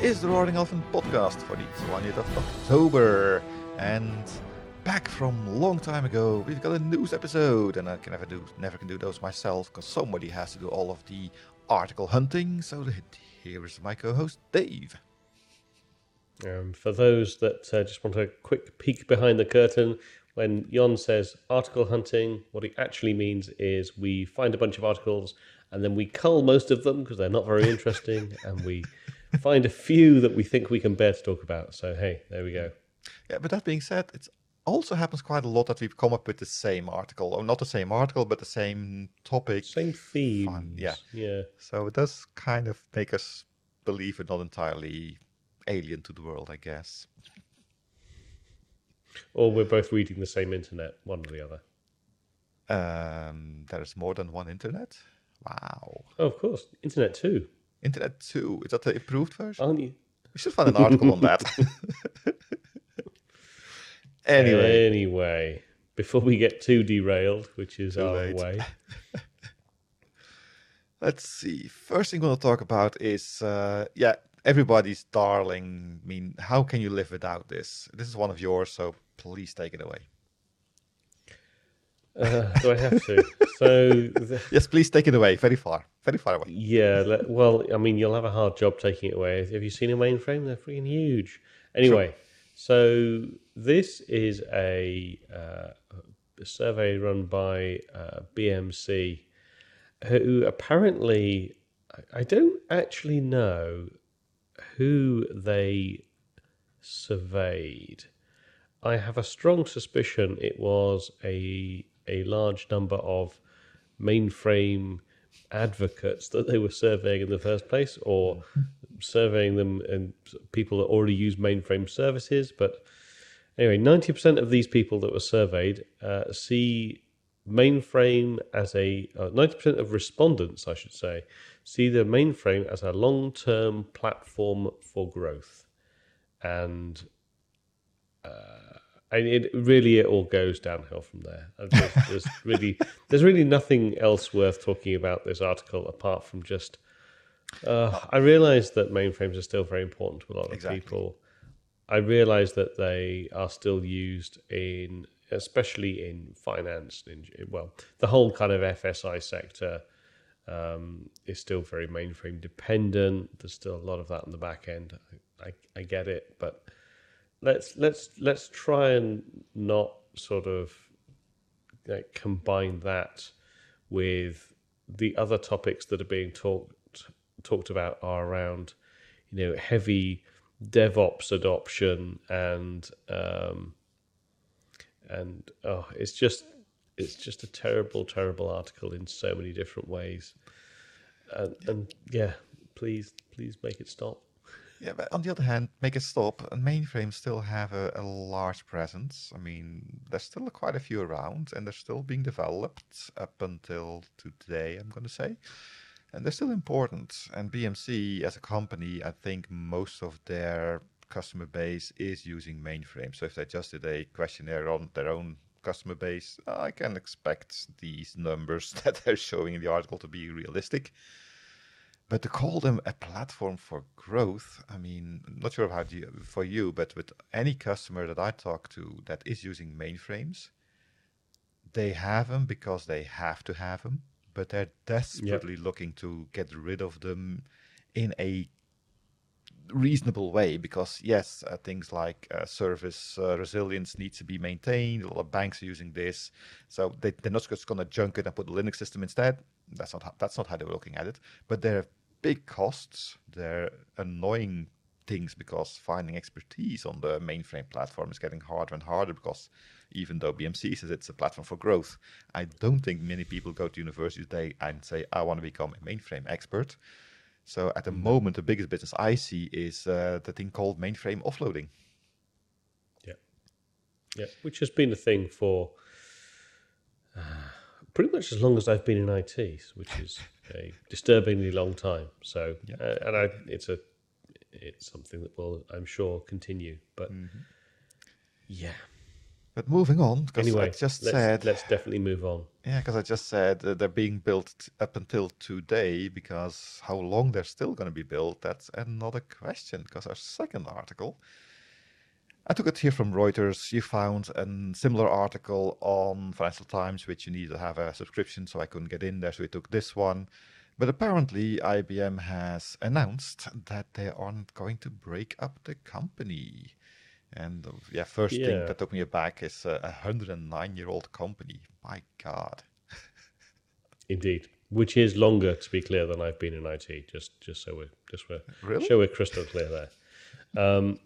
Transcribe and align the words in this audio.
is 0.00 0.20
the 0.20 0.28
Roaring 0.28 0.54
Elephant 0.54 0.84
podcast 0.92 1.42
for 1.42 1.56
the 1.56 1.64
20th 1.86 2.18
of 2.18 2.38
October. 2.38 3.42
And 3.78 4.22
back 4.84 5.08
from 5.08 5.60
long 5.60 5.80
time 5.80 6.04
ago, 6.04 6.44
we've 6.46 6.60
got 6.60 6.72
a 6.72 6.78
news 6.78 7.12
episode, 7.12 7.76
and 7.76 7.88
I 7.88 7.96
can 7.96 8.12
never 8.12 8.24
do 8.24 8.44
never 8.58 8.78
can 8.78 8.86
do 8.86 8.96
those 8.96 9.20
myself 9.20 9.72
because 9.72 9.86
somebody 9.86 10.28
has 10.28 10.52
to 10.52 10.60
do 10.60 10.68
all 10.68 10.92
of 10.92 11.04
the 11.06 11.30
article 11.68 12.06
hunting. 12.06 12.62
So 12.62 12.86
here 13.42 13.66
is 13.66 13.80
my 13.82 13.96
co-host 13.96 14.38
Dave. 14.52 14.96
Um, 16.46 16.72
for 16.72 16.92
those 16.92 17.38
that 17.38 17.68
uh, 17.72 17.82
just 17.82 18.04
want 18.04 18.14
a 18.14 18.28
quick 18.44 18.78
peek 18.78 19.08
behind 19.08 19.40
the 19.40 19.44
curtain, 19.44 19.98
when 20.34 20.70
Jon 20.72 20.96
says 20.96 21.36
article 21.50 21.86
hunting, 21.86 22.44
what 22.52 22.62
he 22.62 22.72
actually 22.78 23.14
means 23.14 23.50
is 23.58 23.98
we 23.98 24.24
find 24.24 24.54
a 24.54 24.58
bunch 24.58 24.78
of 24.78 24.84
articles 24.84 25.34
and 25.70 25.84
then 25.84 25.94
we 25.94 26.06
cull 26.06 26.42
most 26.42 26.70
of 26.70 26.82
them 26.84 27.02
because 27.02 27.18
they're 27.18 27.28
not 27.28 27.46
very 27.46 27.68
interesting, 27.68 28.34
and 28.44 28.60
we 28.62 28.84
find 29.40 29.64
a 29.64 29.70
few 29.70 30.20
that 30.20 30.34
we 30.34 30.42
think 30.42 30.70
we 30.70 30.80
can 30.80 30.94
bear 30.94 31.12
to 31.12 31.22
talk 31.22 31.42
about. 31.42 31.74
So 31.74 31.94
hey, 31.94 32.22
there 32.30 32.44
we 32.44 32.52
go. 32.52 32.70
Yeah, 33.30 33.38
but 33.38 33.50
that 33.50 33.64
being 33.64 33.80
said, 33.80 34.10
it 34.14 34.28
also 34.64 34.94
happens 34.94 35.22
quite 35.22 35.44
a 35.44 35.48
lot 35.48 35.66
that 35.66 35.80
we've 35.80 35.96
come 35.96 36.12
up 36.12 36.26
with 36.26 36.38
the 36.38 36.46
same 36.46 36.88
article, 36.88 37.34
or 37.34 37.42
not 37.42 37.58
the 37.58 37.64
same 37.64 37.92
article, 37.92 38.24
but 38.24 38.38
the 38.38 38.44
same 38.44 39.08
topic, 39.24 39.64
same 39.64 39.92
theme. 39.92 40.46
Fun. 40.46 40.74
Yeah, 40.76 40.94
yeah. 41.12 41.42
So 41.58 41.86
it 41.86 41.94
does 41.94 42.26
kind 42.34 42.68
of 42.68 42.82
make 42.94 43.14
us 43.14 43.44
believe 43.84 44.18
we're 44.18 44.26
not 44.28 44.42
entirely 44.42 45.18
alien 45.66 46.02
to 46.02 46.12
the 46.12 46.22
world, 46.22 46.50
I 46.50 46.56
guess. 46.56 47.06
Or 49.34 49.50
we're 49.50 49.64
both 49.64 49.92
reading 49.92 50.20
the 50.20 50.26
same 50.26 50.52
internet, 50.52 50.92
one 51.04 51.20
or 51.20 51.32
the 51.32 51.44
other. 51.44 51.60
Um, 52.70 53.64
there 53.70 53.82
is 53.82 53.96
more 53.96 54.14
than 54.14 54.30
one 54.30 54.48
internet. 54.48 54.96
Wow. 55.46 56.04
Oh, 56.18 56.26
of 56.26 56.38
course, 56.38 56.66
internet 56.82 57.14
too. 57.14 57.48
Internet 57.82 58.20
2. 58.20 58.62
Is 58.64 58.70
that 58.72 58.82
the 58.82 58.94
improved 58.94 59.34
version? 59.34 59.64
Aren't? 59.64 59.78
We 59.78 59.94
should 60.36 60.52
find 60.52 60.68
an 60.68 60.76
article 60.76 61.12
on 61.12 61.20
that. 61.20 61.42
anyway. 64.26 64.86
Anyway, 64.86 65.62
before 65.96 66.20
we 66.20 66.36
get 66.36 66.60
too 66.60 66.82
derailed, 66.82 67.48
which 67.56 67.80
is 67.80 67.94
Too 67.94 68.06
our 68.06 68.14
late. 68.14 68.36
way. 68.36 68.60
Let's 71.00 71.28
see. 71.28 71.68
First 71.68 72.10
thing 72.10 72.20
we're 72.20 72.28
going 72.28 72.36
to 72.36 72.42
talk 72.42 72.60
about 72.60 73.00
is, 73.00 73.40
uh, 73.40 73.86
yeah, 73.94 74.16
everybody's 74.44 75.04
darling. 75.04 76.00
I 76.02 76.06
mean, 76.06 76.34
how 76.38 76.62
can 76.64 76.80
you 76.80 76.90
live 76.90 77.10
without 77.10 77.48
this? 77.48 77.88
This 77.94 78.08
is 78.08 78.16
one 78.16 78.30
of 78.30 78.40
yours, 78.40 78.70
so 78.70 78.94
please 79.16 79.54
take 79.54 79.74
it 79.74 79.80
away. 79.80 79.98
Uh, 82.18 82.52
do 82.60 82.72
I 82.72 82.76
have 82.76 83.04
to? 83.06 83.24
so, 83.58 83.88
the, 83.90 84.42
Yes, 84.50 84.66
please 84.66 84.90
take 84.90 85.06
it 85.06 85.14
away. 85.14 85.36
Very 85.36 85.54
far. 85.54 85.86
Very 86.08 86.18
far 86.18 86.34
away. 86.36 86.44
yeah, 86.48 87.18
well, 87.28 87.62
I 87.72 87.76
mean, 87.76 87.98
you'll 87.98 88.14
have 88.14 88.24
a 88.24 88.30
hard 88.30 88.56
job 88.56 88.78
taking 88.78 89.10
it 89.10 89.16
away. 89.16 89.34
Have 89.52 89.62
you 89.62 89.70
seen 89.70 89.90
a 89.90 89.96
mainframe? 89.96 90.44
They're 90.46 90.56
freaking 90.56 90.86
huge. 90.86 91.40
Anyway, 91.74 92.14
so 92.54 93.24
this 93.54 94.00
is 94.02 94.42
a, 94.52 95.18
uh, 95.34 95.70
a 96.40 96.44
survey 96.46 96.96
run 96.96 97.24
by 97.26 97.80
uh, 97.94 98.20
BMC, 98.34 99.20
who 100.06 100.44
apparently, 100.46 101.54
I- 101.94 102.20
I 102.20 102.22
don't 102.24 102.58
actually 102.70 103.20
know 103.20 103.88
who 104.76 105.26
they 105.34 106.04
surveyed. 106.80 108.04
I 108.82 108.96
have 108.96 109.18
a 109.18 109.24
strong 109.24 109.66
suspicion 109.66 110.38
it 110.40 110.58
was 110.58 111.10
a 111.24 111.84
a 112.06 112.24
large 112.24 112.66
number 112.70 112.96
of 112.96 113.38
mainframe 114.00 115.00
advocates 115.50 116.28
that 116.30 116.46
they 116.46 116.58
were 116.58 116.70
surveying 116.70 117.22
in 117.22 117.30
the 117.30 117.38
first 117.38 117.68
place, 117.68 117.98
or 118.02 118.42
surveying 119.00 119.56
them 119.56 119.80
and 119.88 120.12
people 120.52 120.78
that 120.78 120.84
already 120.84 121.14
use 121.14 121.36
mainframe 121.36 121.88
services. 121.88 122.52
But 122.56 122.84
anyway, 123.56 123.78
ninety 123.78 124.12
percent 124.12 124.38
of 124.38 124.50
these 124.50 124.66
people 124.66 125.00
that 125.00 125.12
were 125.12 125.20
surveyed 125.20 125.84
uh, 126.02 126.32
see 126.32 127.02
mainframe 127.48 128.38
as 128.52 128.74
a 128.74 129.08
uh, 129.18 129.30
ninety 129.32 129.54
percent 129.54 129.80
of 129.80 129.92
respondents, 129.92 130.68
I 130.68 130.74
should 130.74 130.92
say, 130.92 131.22
see 131.64 131.88
the 131.88 132.04
mainframe 132.04 132.66
as 132.66 132.82
a 132.82 132.92
long-term 132.92 133.86
platform 133.94 134.70
for 134.80 135.08
growth, 135.10 135.66
and 136.42 137.02
and 139.10 139.26
it 139.26 139.50
really 139.54 139.98
it 139.98 140.06
all 140.06 140.24
goes 140.24 140.60
downhill 140.60 141.00
from 141.00 141.20
there. 141.20 141.48
There's, 141.58 141.94
there's 142.08 142.26
really 142.44 142.78
there's 143.08 143.24
really 143.24 143.44
nothing 143.44 143.96
else 143.98 144.34
worth 144.34 144.62
talking 144.64 144.94
about 144.94 145.24
this 145.24 145.40
article 145.40 145.86
apart 145.88 146.24
from 146.24 146.42
just. 146.42 146.78
Uh, 147.66 147.98
I 148.10 148.18
realise 148.18 148.70
that 148.70 148.92
mainframes 148.92 149.38
are 149.38 149.42
still 149.42 149.64
very 149.64 149.82
important 149.82 150.22
to 150.26 150.34
a 150.34 150.36
lot 150.36 150.46
of 150.48 150.52
Exactly. 150.52 150.80
people. 150.80 151.16
I 151.88 151.96
realise 151.96 152.52
that 152.52 152.76
they 152.76 153.30
are 153.34 153.48
still 153.48 153.82
used 153.82 154.38
in, 154.50 155.06
especially 155.30 156.06
in 156.10 156.34
finance. 156.34 157.04
In, 157.06 157.24
well, 157.48 157.72
the 158.00 158.06
whole 158.06 158.30
kind 158.30 158.52
of 158.52 158.60
FSI 158.60 159.22
sector 159.22 159.80
um, 160.46 161.08
is 161.24 161.40
still 161.40 161.62
very 161.62 161.88
mainframe 161.88 162.38
dependent. 162.40 163.38
There's 163.38 163.54
still 163.54 163.76
a 163.76 163.86
lot 163.86 163.98
of 163.98 164.08
that 164.08 164.24
on 164.24 164.32
the 164.32 164.38
back 164.38 164.68
end. 164.68 164.92
I, 165.42 165.52
I 165.74 165.82
get 165.84 166.06
it, 166.08 166.36
but 166.38 166.64
let's 167.42 167.76
let's 167.76 168.10
let's 168.20 168.48
try 168.48 168.90
and 168.90 169.22
not 169.54 169.92
sort 170.14 170.46
of 170.46 170.72
like, 171.86 172.12
combine 172.14 172.80
that 172.80 173.30
with 173.90 174.52
the 174.88 175.16
other 175.16 175.38
topics 175.38 175.86
that 175.86 176.00
are 176.00 176.04
being 176.04 176.30
talked 176.30 176.74
talked 177.42 177.70
about 177.70 177.98
are 178.02 178.26
around 178.26 178.74
you 179.32 179.46
know 179.46 179.56
heavy 179.56 180.24
DevOps 180.64 181.30
adoption 181.32 182.18
and 182.28 182.90
um, 183.08 183.74
and 185.08 185.50
oh, 185.64 185.86
it's 185.94 186.12
just 186.12 186.44
it's 186.96 187.14
just 187.14 187.44
a 187.44 187.46
terrible 187.46 188.04
terrible 188.04 188.48
article 188.48 188.92
in 188.92 189.06
so 189.06 189.34
many 189.34 189.52
different 189.52 189.88
ways. 189.88 190.34
And, 191.34 191.54
and 191.66 191.94
yeah 192.10 192.32
please 192.74 193.12
please 193.32 193.56
make 193.62 193.80
it 193.80 193.88
stop 193.88 194.22
Yeah, 194.80 194.92
but 194.92 195.12
on 195.12 195.22
the 195.22 195.30
other 195.30 195.42
hand, 195.42 195.70
make 195.82 195.96
it 195.96 196.02
stop. 196.02 196.46
And 196.52 196.62
mainframes 196.62 197.14
still 197.14 197.40
have 197.40 197.72
a, 197.72 197.92
a 197.96 198.02
large 198.02 198.64
presence. 198.66 199.32
I 199.34 199.38
mean, 199.38 200.00
there's 200.08 200.22
still 200.22 200.48
quite 200.50 200.76
a 200.76 200.80
few 200.80 201.00
around, 201.02 201.50
and 201.54 201.66
they're 201.66 201.72
still 201.72 202.02
being 202.02 202.22
developed 202.22 203.10
up 203.16 203.42
until 203.42 204.04
today. 204.16 204.76
I'm 204.76 204.88
going 204.90 205.02
to 205.02 205.08
say, 205.08 205.36
and 206.12 206.24
they're 206.24 206.32
still 206.32 206.50
important. 206.52 207.28
And 207.34 207.52
BMC 207.52 208.22
as 208.22 208.36
a 208.36 208.40
company, 208.40 209.02
I 209.04 209.10
think 209.10 209.50
most 209.50 210.02
of 210.02 210.20
their 210.26 210.82
customer 211.08 211.46
base 211.46 211.92
is 211.96 212.24
using 212.24 212.60
mainframes. 212.60 213.16
So 213.16 213.26
if 213.26 213.34
they 213.34 213.46
just 213.46 213.72
did 213.72 213.84
a 213.84 214.04
questionnaire 214.04 214.68
on 214.68 214.90
their 214.94 215.08
own 215.08 215.36
customer 215.62 215.94
base, 215.96 216.38
I 216.46 216.70
can 216.70 216.96
expect 216.96 217.76
these 217.78 218.14
numbers 218.16 218.72
that 218.84 218.96
they're 219.04 219.16
showing 219.16 219.54
in 219.54 219.60
the 219.60 219.72
article 219.72 219.98
to 219.98 220.08
be 220.08 220.30
realistic. 220.30 220.92
But 222.08 222.22
to 222.22 222.28
call 222.28 222.60
them 222.60 222.80
a 222.86 222.94
platform 222.94 223.58
for 223.58 223.84
growth, 223.94 224.64
I 224.68 224.78
mean, 224.78 225.22
I'm 225.26 225.40
not 225.40 225.52
sure 225.52 225.68
how 225.68 225.84
you, 225.88 226.22
for 226.24 226.42
you, 226.42 226.72
but 226.72 226.96
with 226.96 227.12
any 227.34 227.54
customer 227.54 228.06
that 228.06 228.18
I 228.18 228.30
talk 228.30 228.68
to 228.70 229.02
that 229.04 229.22
is 229.26 229.44
using 229.44 229.74
mainframes, 229.74 230.48
they 231.74 231.92
have 231.92 232.28
them 232.28 232.46
because 232.46 232.86
they 232.86 233.02
have 233.02 233.44
to 233.44 233.54
have 233.54 233.82
them, 233.82 234.02
but 234.32 234.48
they're 234.48 234.70
desperately 234.86 235.56
looking 235.56 235.92
to 235.94 236.28
get 236.32 236.54
rid 236.54 236.80
of 236.80 237.00
them 237.00 237.42
in 237.94 238.14
a 238.18 238.48
reasonable 239.72 240.32
way 240.32 240.56
because 240.56 241.00
yes 241.02 241.44
uh, 241.50 241.56
things 241.56 241.92
like 241.92 242.26
uh, 242.34 242.44
service 242.44 243.18
uh, 243.18 243.38
resilience 243.38 243.98
needs 243.98 244.18
to 244.18 244.24
be 244.24 244.38
maintained. 244.38 245.02
A 245.02 245.08
lot 245.08 245.20
of 245.20 245.30
banks 245.30 245.62
are 245.62 245.66
using 245.66 245.92
this. 245.92 246.30
So 246.68 246.94
they, 247.00 247.12
they're 247.22 247.32
not 247.32 247.48
just 247.48 247.66
going 247.66 247.78
to 247.78 247.84
junk 247.84 248.18
it 248.18 248.26
and 248.26 248.34
put 248.34 248.48
a 248.48 248.52
linux 248.52 248.76
system 248.76 249.02
instead. 249.02 249.38
That's 249.72 249.92
not 249.92 250.02
how, 250.02 250.14
that's 250.18 250.36
not 250.36 250.46
how 250.46 250.56
they 250.56 250.64
were 250.64 250.72
looking 250.72 250.96
at 250.96 251.06
it. 251.06 251.20
But 251.48 251.62
there 251.62 251.78
are 251.78 251.86
big 252.22 252.46
costs. 252.46 253.16
They're 253.34 253.70
annoying 253.96 254.68
things 255.06 255.34
because 255.34 255.80
finding 255.82 256.16
expertise 256.16 256.84
on 256.84 257.00
the 257.00 257.18
mainframe 257.20 257.68
platform 257.70 258.10
is 258.10 258.18
getting 258.18 258.40
harder 258.40 258.74
and 258.74 258.82
harder 258.82 259.14
because 259.14 259.48
even 259.92 260.18
though 260.18 260.32
BMC 260.32 260.76
says 260.76 260.90
it's 260.90 261.08
a 261.08 261.14
platform 261.14 261.44
for 261.44 261.56
growth, 261.56 261.96
I 262.34 262.44
don't 262.44 262.80
think 262.80 263.00
many 263.00 263.24
people 263.24 263.52
go 263.52 263.68
to 263.68 263.80
university 263.80 264.24
today 264.24 264.52
and 264.60 264.84
say, 264.84 265.04
I 265.12 265.22
want 265.22 265.38
to 265.38 265.42
become 265.42 265.74
a 265.74 265.84
mainframe 265.84 266.24
expert. 266.28 266.76
So 267.48 267.72
at 267.74 267.84
the 267.84 267.92
moment, 267.92 268.36
the 268.36 268.42
biggest 268.42 268.68
business 268.68 268.92
I 268.98 269.14
see 269.14 269.48
is 269.54 269.86
uh, 269.86 270.20
the 270.22 270.32
thing 270.32 270.50
called 270.50 270.78
mainframe 270.78 271.22
offloading. 271.22 271.68
Yeah, 273.06 273.14
yeah, 274.16 274.26
which 274.42 274.58
has 274.58 274.68
been 274.68 274.92
a 274.92 274.96
thing 274.96 275.28
for 275.28 275.70
uh, 277.16 277.20
pretty 277.94 278.10
much 278.10 278.32
as 278.32 278.42
long 278.42 278.58
as 278.58 278.68
I've 278.68 278.84
been 278.84 278.98
in 278.98 279.08
IT, 279.08 279.62
which 279.76 279.98
is 279.98 280.20
a 280.54 280.74
disturbingly 280.90 281.50
long 281.50 281.72
time. 281.72 282.08
So, 282.22 282.56
uh, 282.78 282.96
and 283.06 283.16
I, 283.16 283.28
it's 283.46 283.70
a, 283.70 283.78
it's 284.52 284.92
something 284.92 285.22
that 285.22 285.38
will, 285.38 285.64
I'm 285.72 285.86
sure, 285.86 286.20
continue. 286.20 286.76
But 286.96 287.10
yeah, 288.46 288.74
But 289.58 289.68
moving 289.68 290.00
on, 290.00 290.22
because 290.22 290.46
Anyway, 290.46 290.66
I 290.66 290.68
just 290.68 291.02
let's, 291.02 291.16
said, 291.16 291.44
let's 291.44 291.62
definitely 291.62 291.98
move 291.98 292.24
on. 292.24 292.44
yeah, 292.64 292.78
because 292.78 292.94
I 292.94 293.02
just 293.02 293.26
said 293.26 293.64
uh, 293.64 293.74
they're 293.74 293.88
being 293.88 294.18
built 294.20 294.68
up 294.78 294.94
until 294.96 295.30
today. 295.40 296.06
Because 296.06 296.80
how 296.84 296.94
long 296.94 297.32
they're 297.32 297.42
still 297.42 297.74
going 297.74 297.86
to 297.90 297.90
be 297.90 298.04
built, 298.04 298.40
that's 298.40 298.70
another 298.74 299.18
question. 299.18 299.82
Because 299.82 300.06
our 300.06 300.14
second 300.14 300.68
article, 300.68 301.18
I 302.46 302.54
took 302.54 302.68
it 302.68 302.78
here 302.78 302.92
from 302.92 303.12
Reuters. 303.12 303.72
You 303.72 303.82
found 303.82 304.28
a 304.36 304.46
similar 304.76 305.08
article 305.08 305.76
on 305.80 306.32
Financial 306.34 306.64
Times, 306.64 307.08
which 307.08 307.26
you 307.26 307.32
need 307.32 307.50
to 307.50 307.58
have 307.58 307.78
a 307.78 307.92
subscription, 307.92 308.46
so 308.46 308.60
I 308.60 308.66
couldn't 308.66 308.90
get 308.90 309.02
in 309.02 309.18
there. 309.18 309.32
So 309.32 309.42
we 309.42 309.48
took 309.48 309.72
this 309.72 309.96
one. 309.96 310.28
But 310.78 310.88
apparently, 310.88 311.56
IBM 311.56 312.20
has 312.20 312.78
announced 312.80 313.48
that 313.66 313.94
they 313.94 314.08
aren't 314.08 314.54
going 314.54 314.76
to 314.76 314.88
break 314.90 315.34
up 315.40 315.58
the 315.64 315.74
company. 315.74 316.74
And 317.34 317.66
uh, 317.66 317.72
yeah, 317.92 318.04
first 318.04 318.36
thing 318.36 318.66
that 318.66 318.78
took 318.78 318.92
me 318.92 319.00
aback 319.00 319.42
is 319.42 319.66
uh, 319.66 319.78
a 319.82 319.88
109 319.88 320.76
year 320.76 320.88
old 320.88 321.12
company. 321.12 321.60
My 321.84 322.02
God. 322.22 322.62
Indeed, 324.08 324.48
which 324.70 324.96
is 324.96 325.16
longer, 325.16 325.54
to 325.54 325.70
be 325.70 325.82
clear, 325.82 326.06
than 326.06 326.20
I've 326.20 326.38
been 326.38 326.54
in 326.54 326.66
IT. 326.66 327.10
Just, 327.12 327.40
just 327.40 327.62
so 327.62 327.74
we're 327.76 327.90
just 328.10 328.28
we're 328.28 328.40
Really? 328.62 328.86
so 328.86 328.98
we're 328.98 329.08
crystal 329.08 329.44
clear 329.44 329.68
there. 329.68 329.88
Um, 330.56 330.98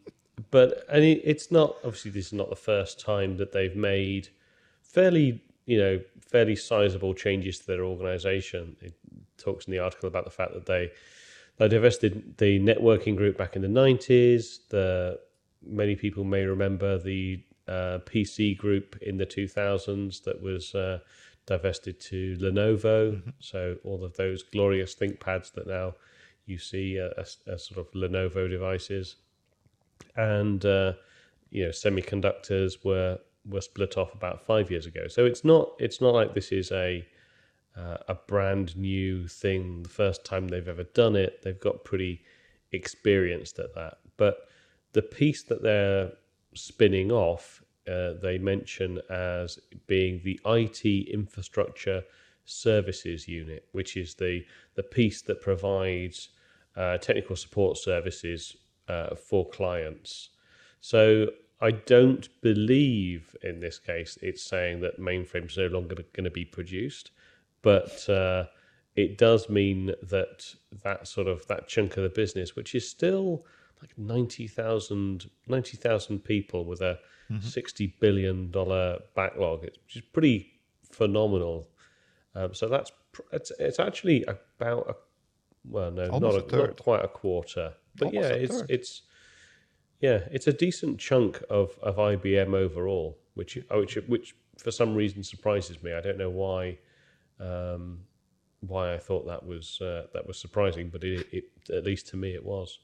but 0.50 0.84
and 0.88 1.04
it, 1.04 1.20
it's 1.24 1.50
not 1.50 1.76
obviously 1.84 2.10
this 2.10 2.26
is 2.26 2.32
not 2.32 2.50
the 2.50 2.56
first 2.56 3.00
time 3.00 3.36
that 3.36 3.52
they've 3.52 3.76
made 3.76 4.28
fairly 4.82 5.42
you 5.66 5.78
know 5.78 6.00
fairly 6.20 6.56
sizable 6.56 7.14
changes 7.14 7.58
to 7.60 7.66
their 7.66 7.84
organisation. 7.84 8.76
It 8.80 8.94
talks 9.38 9.66
in 9.66 9.72
the 9.72 9.78
article 9.78 10.08
about 10.08 10.24
the 10.24 10.30
fact 10.30 10.54
that 10.54 10.66
they 10.66 10.90
they 11.58 11.68
divested 11.68 12.38
the 12.38 12.58
networking 12.60 13.16
group 13.16 13.36
back 13.36 13.56
in 13.56 13.62
the 13.62 13.68
nineties. 13.68 14.60
The 14.70 15.20
many 15.66 15.96
people 15.96 16.24
may 16.24 16.44
remember 16.44 16.98
the 16.98 17.42
uh, 17.68 17.98
PC 18.04 18.56
group 18.56 18.96
in 19.02 19.16
the 19.16 19.26
two 19.26 19.48
thousands 19.48 20.20
that 20.20 20.40
was. 20.40 20.74
Uh, 20.74 20.98
divested 21.46 21.98
to 21.98 22.36
Lenovo, 22.40 23.20
so 23.40 23.76
all 23.84 24.04
of 24.04 24.16
those 24.16 24.42
glorious 24.42 24.94
ThinkPads 24.94 25.52
that 25.54 25.66
now 25.66 25.94
you 26.46 26.58
see 26.58 27.00
uh, 27.00 27.08
as, 27.20 27.38
as 27.46 27.66
sort 27.66 27.78
of 27.78 27.92
Lenovo 27.92 28.48
devices, 28.48 29.16
and 30.16 30.64
uh, 30.64 30.92
you 31.50 31.64
know 31.64 31.70
semiconductors 31.70 32.84
were 32.84 33.18
were 33.44 33.60
split 33.60 33.96
off 33.96 34.14
about 34.14 34.44
five 34.46 34.70
years 34.70 34.86
ago. 34.86 35.08
So 35.08 35.24
it's 35.24 35.44
not 35.44 35.72
it's 35.78 36.00
not 36.00 36.14
like 36.14 36.34
this 36.34 36.52
is 36.52 36.70
a 36.72 37.06
uh, 37.76 37.98
a 38.08 38.14
brand 38.14 38.76
new 38.76 39.26
thing. 39.26 39.82
The 39.82 39.88
first 39.88 40.24
time 40.24 40.48
they've 40.48 40.68
ever 40.68 40.84
done 40.84 41.16
it, 41.16 41.42
they've 41.42 41.58
got 41.60 41.84
pretty 41.84 42.22
experienced 42.72 43.58
at 43.58 43.74
that. 43.74 43.98
But 44.16 44.48
the 44.92 45.02
piece 45.02 45.42
that 45.44 45.62
they're 45.62 46.12
spinning 46.54 47.10
off, 47.10 47.62
uh, 47.88 48.12
they 48.22 48.38
mention 48.38 49.00
as 49.10 49.58
being 49.86 50.20
the 50.22 50.38
IT 50.46 50.84
infrastructure 51.08 52.02
services 52.44 53.26
unit, 53.26 53.66
which 53.72 53.96
is 53.96 54.14
the 54.14 54.44
the 54.74 54.82
piece 54.82 55.22
that 55.22 55.40
provides 55.40 56.30
uh, 56.76 56.98
technical 56.98 57.36
support 57.36 57.76
services 57.76 58.56
uh, 58.88 59.14
for 59.14 59.48
clients. 59.50 60.30
So 60.80 61.28
I 61.60 61.70
don't 61.70 62.28
believe 62.40 63.36
in 63.42 63.60
this 63.60 63.78
case 63.78 64.18
it's 64.20 64.42
saying 64.42 64.80
that 64.80 65.00
mainframes 65.00 65.56
are 65.58 65.68
no 65.68 65.78
longer 65.78 65.96
going 66.12 66.24
to 66.24 66.30
be 66.30 66.44
produced, 66.44 67.10
but 67.62 68.08
uh, 68.08 68.46
it 68.96 69.16
does 69.18 69.48
mean 69.48 69.94
that 70.02 70.54
that 70.82 71.08
sort 71.08 71.28
of 71.28 71.46
that 71.46 71.68
chunk 71.68 71.96
of 71.96 72.02
the 72.02 72.08
business, 72.08 72.56
which 72.56 72.74
is 72.74 72.88
still 72.88 73.44
like 73.82 73.98
90,000 73.98 75.28
90,000 75.48 76.24
people 76.24 76.64
with 76.64 76.80
a 76.80 76.98
$60 77.30 77.92
billion 77.98 78.50
backlog, 79.14 79.64
it's 79.64 79.78
which 79.78 79.96
is 79.96 80.02
pretty 80.12 80.52
phenomenal. 80.90 81.68
Um, 82.34 82.54
so 82.54 82.68
that's 82.68 82.92
it's, 83.32 83.52
it's 83.58 83.78
actually 83.78 84.24
about 84.24 84.88
a 84.88 84.94
well, 85.64 85.90
no, 85.90 86.08
Almost 86.08 86.50
not, 86.50 86.52
a 86.52 86.56
a, 86.56 86.66
not 86.66 86.76
quite 86.82 87.04
a 87.04 87.08
quarter, 87.08 87.74
but 87.96 88.06
Almost 88.06 88.28
yeah, 88.28 88.34
it's 88.34 88.60
third. 88.60 88.70
it's 88.70 89.02
yeah, 90.00 90.20
it's 90.32 90.46
a 90.48 90.52
decent 90.52 90.98
chunk 90.98 91.42
of, 91.48 91.78
of 91.82 91.96
IBM 91.96 92.54
overall, 92.54 93.18
which 93.34 93.58
which 93.70 93.94
which 94.08 94.34
for 94.58 94.70
some 94.70 94.94
reason 94.94 95.22
surprises 95.22 95.82
me. 95.82 95.92
I 95.92 96.00
don't 96.00 96.18
know 96.18 96.30
why 96.30 96.78
um, 97.38 98.00
why 98.60 98.94
I 98.94 98.98
thought 98.98 99.26
that 99.26 99.46
was 99.46 99.80
uh, 99.80 100.06
that 100.14 100.26
was 100.26 100.38
surprising, 100.38 100.88
but 100.88 101.04
it, 101.04 101.26
it 101.32 101.44
at 101.72 101.84
least 101.84 102.08
to 102.08 102.16
me 102.16 102.34
it 102.34 102.44
was. 102.44 102.78